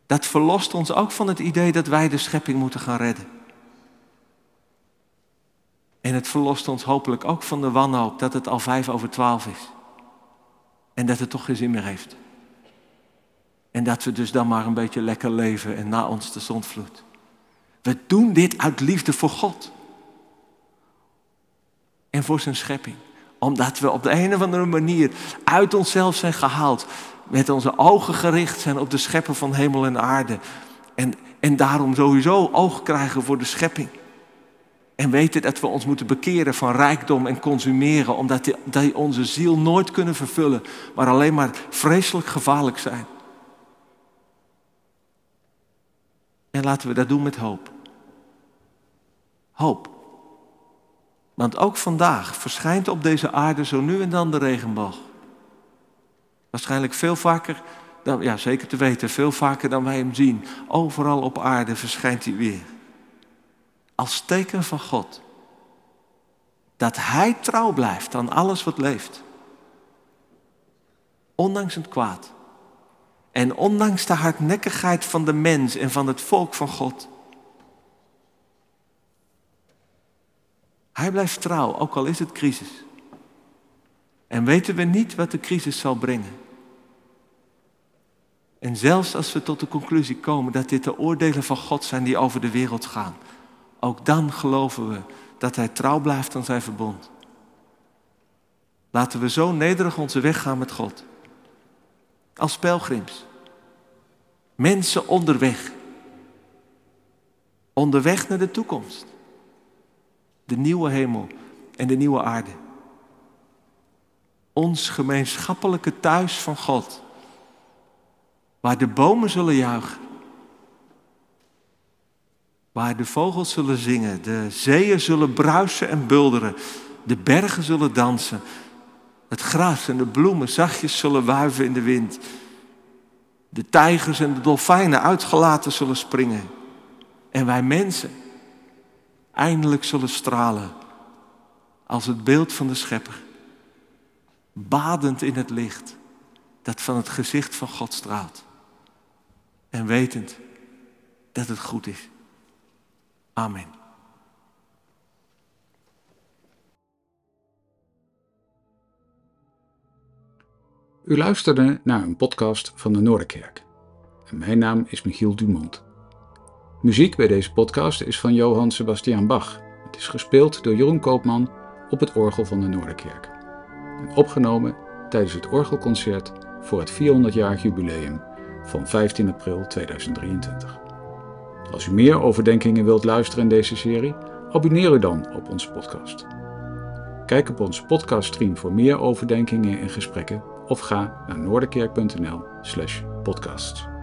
Dat 0.06 0.26
verlost 0.26 0.74
ons 0.74 0.92
ook 0.92 1.12
van 1.12 1.28
het 1.28 1.40
idee 1.40 1.72
dat 1.72 1.88
wij 1.88 2.10
de 2.10 2.18
schepping 2.18 2.60
moeten 2.60 2.80
gaan 2.80 2.98
redden. 2.98 3.28
En 6.02 6.14
het 6.14 6.28
verlost 6.28 6.68
ons 6.68 6.84
hopelijk 6.84 7.24
ook 7.24 7.44
van 7.44 7.62
de 7.62 7.72
wanhoop 7.72 8.20
dat 8.20 8.34
het 8.34 8.48
al 8.48 8.60
vijf 8.60 8.90
over 8.90 9.10
twaalf 9.10 9.48
is. 9.48 9.72
En 10.94 11.06
dat 11.06 11.20
het 11.20 11.30
toch 11.30 11.46
geen 11.46 11.56
zin 11.56 11.72
meer 11.72 11.84
heeft. 11.84 12.16
En 13.72 13.84
dat 13.84 14.04
we 14.04 14.12
dus 14.12 14.32
dan 14.32 14.48
maar 14.48 14.66
een 14.66 14.74
beetje 14.74 15.02
lekker 15.02 15.30
leven 15.30 15.76
en 15.76 15.90
na 15.90 16.08
ons 16.08 16.32
de 16.32 16.40
zondvloed. 16.40 17.04
We 17.82 17.98
doen 18.08 18.34
dit 18.34 18.58
uit 18.58 18.80
liefde 18.80 19.14
voor 19.14 19.30
God 19.30 19.72
en 22.10 22.24
voor 22.24 22.40
zijn 22.40 22.56
schepping. 22.56 22.96
Omdat 23.46 23.80
we 23.80 23.92
op 23.92 24.04
de 24.04 24.12
een 24.12 24.36
of 24.36 24.42
andere 24.42 24.66
manier 24.66 25.12
uit 25.44 25.74
onszelf 25.74 26.16
zijn 26.16 26.34
gehaald. 26.34 26.86
Met 27.28 27.50
onze 27.50 27.78
ogen 27.78 28.14
gericht 28.14 28.60
zijn 28.60 28.80
op 28.80 28.90
de 28.90 28.98
schepper 28.98 29.36
van 29.36 29.54
hemel 29.54 29.86
en 29.86 30.02
aarde. 30.02 30.40
En, 30.96 31.14
en 31.40 31.56
daarom 31.56 31.96
sowieso 31.96 32.50
oog 32.52 32.84
krijgen 32.84 33.24
voor 33.24 33.38
de 33.38 33.46
schepping. 33.46 33.90
En 34.96 35.10
weten 35.10 35.42
dat 35.42 35.60
we 35.60 35.68
ons 35.68 35.86
moeten 35.86 36.08
bekeren 36.08 36.54
van 36.54 36.76
rijkdom 36.76 37.28
en 37.28 37.40
consumeren. 37.40 38.16
Omdat 38.16 38.44
die, 38.44 38.56
die 38.64 38.96
onze 38.96 39.26
ziel 39.26 39.58
nooit 39.58 39.92
kunnen 39.92 40.16
vervullen. 40.16 40.64
Maar 40.96 41.08
alleen 41.08 41.34
maar 41.34 41.50
vreselijk 41.70 42.28
gevaarlijk 42.28 42.78
zijn. 42.78 43.06
En 46.52 46.64
laten 46.64 46.88
we 46.88 46.94
dat 46.94 47.10
doen 47.10 47.24
met 47.24 47.36
hoop. 47.36 47.72
Hoop. 49.52 49.95
Want 51.36 51.58
ook 51.58 51.78
vandaag 51.78 52.36
verschijnt 52.36 52.88
op 52.88 53.04
deze 53.04 53.32
aarde 53.32 53.66
zo 53.66 53.82
nu 53.82 54.02
en 54.02 54.10
dan 54.10 54.32
de 54.32 54.38
regenboog. 54.38 54.98
Waarschijnlijk 56.50 56.94
veel 56.94 57.16
vaker, 57.16 57.62
dan, 58.04 58.22
ja 58.22 58.38
zeker 58.38 58.68
te 58.68 58.76
weten, 58.76 59.10
veel 59.10 59.32
vaker 59.32 59.70
dan 59.70 59.84
wij 59.84 59.98
hem 59.98 60.14
zien. 60.14 60.46
Overal 60.68 61.22
op 61.22 61.40
aarde 61.40 61.76
verschijnt 61.76 62.26
hij 62.26 62.36
weer. 62.36 62.64
Als 63.96 64.22
teken 64.22 64.64
van 64.64 64.80
God. 64.80 65.22
Dat 66.78 66.96
hij 67.00 67.34
trouw 67.34 67.72
blijft 67.74 68.16
aan 68.16 68.30
alles 68.30 68.64
wat 68.64 68.78
leeft. 68.78 69.24
Ondanks 71.36 71.76
het 71.76 71.88
kwaad. 71.88 72.32
En 73.32 73.56
ondanks 73.56 74.06
de 74.06 74.14
hardnekkigheid 74.14 75.06
van 75.06 75.26
de 75.26 75.34
mens 75.34 75.76
en 75.76 75.92
van 75.92 76.08
het 76.08 76.22
volk 76.22 76.54
van 76.54 76.68
God. 76.68 77.08
Hij 80.96 81.12
blijft 81.12 81.42
trouw, 81.42 81.78
ook 81.78 81.96
al 81.96 82.06
is 82.06 82.20
het 82.20 82.32
crisis. 82.32 82.84
En 84.28 84.46
weten 84.46 84.76
we 84.76 84.84
niet 84.84 85.16
wat 85.16 85.32
de 85.32 85.40
crisis 85.40 85.80
zal 85.80 85.96
brengen. 85.96 86.38
En 88.60 88.76
zelfs 88.76 89.16
als 89.16 89.34
we 89.34 89.44
tot 89.44 89.60
de 89.60 89.68
conclusie 89.68 90.18
komen 90.18 90.52
dat 90.52 90.70
dit 90.70 90.84
de 90.84 90.98
oordelen 90.98 91.44
van 91.44 91.58
God 91.58 91.84
zijn 91.84 92.04
die 92.04 92.18
over 92.18 92.42
de 92.42 92.52
wereld 92.52 92.86
gaan, 92.86 93.16
ook 93.80 94.06
dan 94.06 94.32
geloven 94.32 94.90
we 94.90 95.00
dat 95.38 95.56
Hij 95.56 95.68
trouw 95.68 96.00
blijft 96.00 96.36
aan 96.36 96.46
zijn 96.46 96.62
verbond. 96.62 97.10
Laten 98.92 99.20
we 99.20 99.30
zo 99.30 99.52
nederig 99.52 99.98
onze 99.98 100.20
weg 100.20 100.42
gaan 100.42 100.58
met 100.58 100.72
God. 100.72 101.04
Als 102.36 102.58
pelgrims. 102.58 103.26
Mensen 104.56 105.08
onderweg. 105.08 105.72
Onderweg 107.74 108.30
naar 108.30 108.40
de 108.40 108.52
toekomst 108.52 109.14
de 110.46 110.58
nieuwe 110.58 110.90
hemel 110.90 111.28
en 111.76 111.88
de 111.88 111.96
nieuwe 111.96 112.24
aarde. 112.24 112.52
Ons 114.54 114.90
gemeenschappelijke 114.90 116.00
thuis 116.00 116.38
van 116.38 116.58
God, 116.58 117.04
waar 118.60 118.78
de 118.78 118.88
bomen 118.88 119.30
zullen 119.30 119.56
juichen, 119.56 120.02
waar 122.72 122.98
de 122.98 123.06
vogels 123.06 123.52
zullen 123.52 123.78
zingen, 123.78 124.22
de 124.22 124.48
zeeën 124.50 125.02
zullen 125.02 125.34
bruisen 125.34 125.90
en 125.90 126.08
bulderen, 126.08 126.56
de 127.04 127.18
bergen 127.18 127.64
zullen 127.64 127.94
dansen, 127.94 128.42
het 129.30 129.42
gras 129.42 129.88
en 129.88 129.98
de 129.98 130.06
bloemen 130.06 130.50
zachtjes 130.50 130.98
zullen 130.98 131.26
wuiven 131.26 131.66
in 131.66 131.74
de 131.74 131.82
wind, 131.82 132.20
de 133.50 133.70
tijgers 133.70 134.20
en 134.20 134.34
de 134.34 134.42
dolfijnen 134.42 135.02
uitgelaten 135.02 135.72
zullen 135.72 135.98
springen 135.98 136.44
en 137.32 137.46
wij 137.46 137.64
mensen 137.64 138.12
eindelijk 139.36 139.84
zullen 139.84 140.10
stralen 140.10 140.72
als 141.86 142.06
het 142.06 142.24
beeld 142.24 142.54
van 142.54 142.68
de 142.68 142.76
schepper, 142.76 143.24
badend 144.54 145.22
in 145.22 145.34
het 145.34 145.50
licht 145.50 145.98
dat 146.62 146.82
van 146.82 146.96
het 146.96 147.10
gezicht 147.10 147.56
van 147.56 147.68
God 147.68 147.94
straalt 147.94 148.46
en 149.70 149.86
wetend 149.86 150.40
dat 151.32 151.48
het 151.48 151.60
goed 151.60 151.88
is. 151.88 152.10
Amen. 153.34 153.66
U 161.06 161.18
luisterde 161.18 161.80
naar 161.84 162.04
een 162.04 162.16
podcast 162.16 162.72
van 162.76 162.94
de 162.94 163.00
Noorderkerk. 163.00 163.64
En 164.26 164.38
mijn 164.38 164.58
naam 164.58 164.86
is 164.88 165.02
Michiel 165.02 165.36
Dumont. 165.36 165.85
Muziek 166.86 167.16
bij 167.16 167.28
deze 167.28 167.54
podcast 167.54 168.02
is 168.02 168.20
van 168.20 168.34
Johann 168.34 168.72
Sebastian 168.72 169.28
Bach. 169.28 169.62
Het 169.86 169.96
is 169.96 170.08
gespeeld 170.08 170.64
door 170.64 170.76
Jeroen 170.76 171.00
Koopman 171.00 171.50
op 171.90 172.00
het 172.00 172.14
orgel 172.14 172.46
van 172.46 172.62
de 172.62 172.68
Noorderkerk. 172.68 173.30
En 174.00 174.16
opgenomen 174.16 174.76
tijdens 175.10 175.34
het 175.34 175.50
orgelconcert 175.50 176.32
voor 176.62 176.80
het 176.80 176.94
400-jarig 176.94 177.62
jubileum 177.62 178.22
van 178.64 178.88
15 178.88 179.30
april 179.30 179.68
2023. 179.68 180.80
Als 181.72 181.88
u 181.88 181.94
meer 181.94 182.22
overdenkingen 182.22 182.86
wilt 182.86 183.04
luisteren 183.04 183.44
in 183.44 183.50
deze 183.50 183.76
serie, 183.76 184.16
abonneer 184.52 184.94
u 184.94 185.00
dan 185.00 185.36
op 185.36 185.50
onze 185.50 185.72
podcast. 185.72 186.26
Kijk 187.26 187.50
op 187.50 187.60
onze 187.60 187.86
podcaststream 187.86 188.58
voor 188.58 188.74
meer 188.74 189.00
overdenkingen 189.00 189.80
en 189.80 189.90
gesprekken 189.90 190.44
of 190.68 190.80
ga 190.80 191.24
naar 191.28 191.40
noorderkerk.nl/podcasts. 191.40 193.95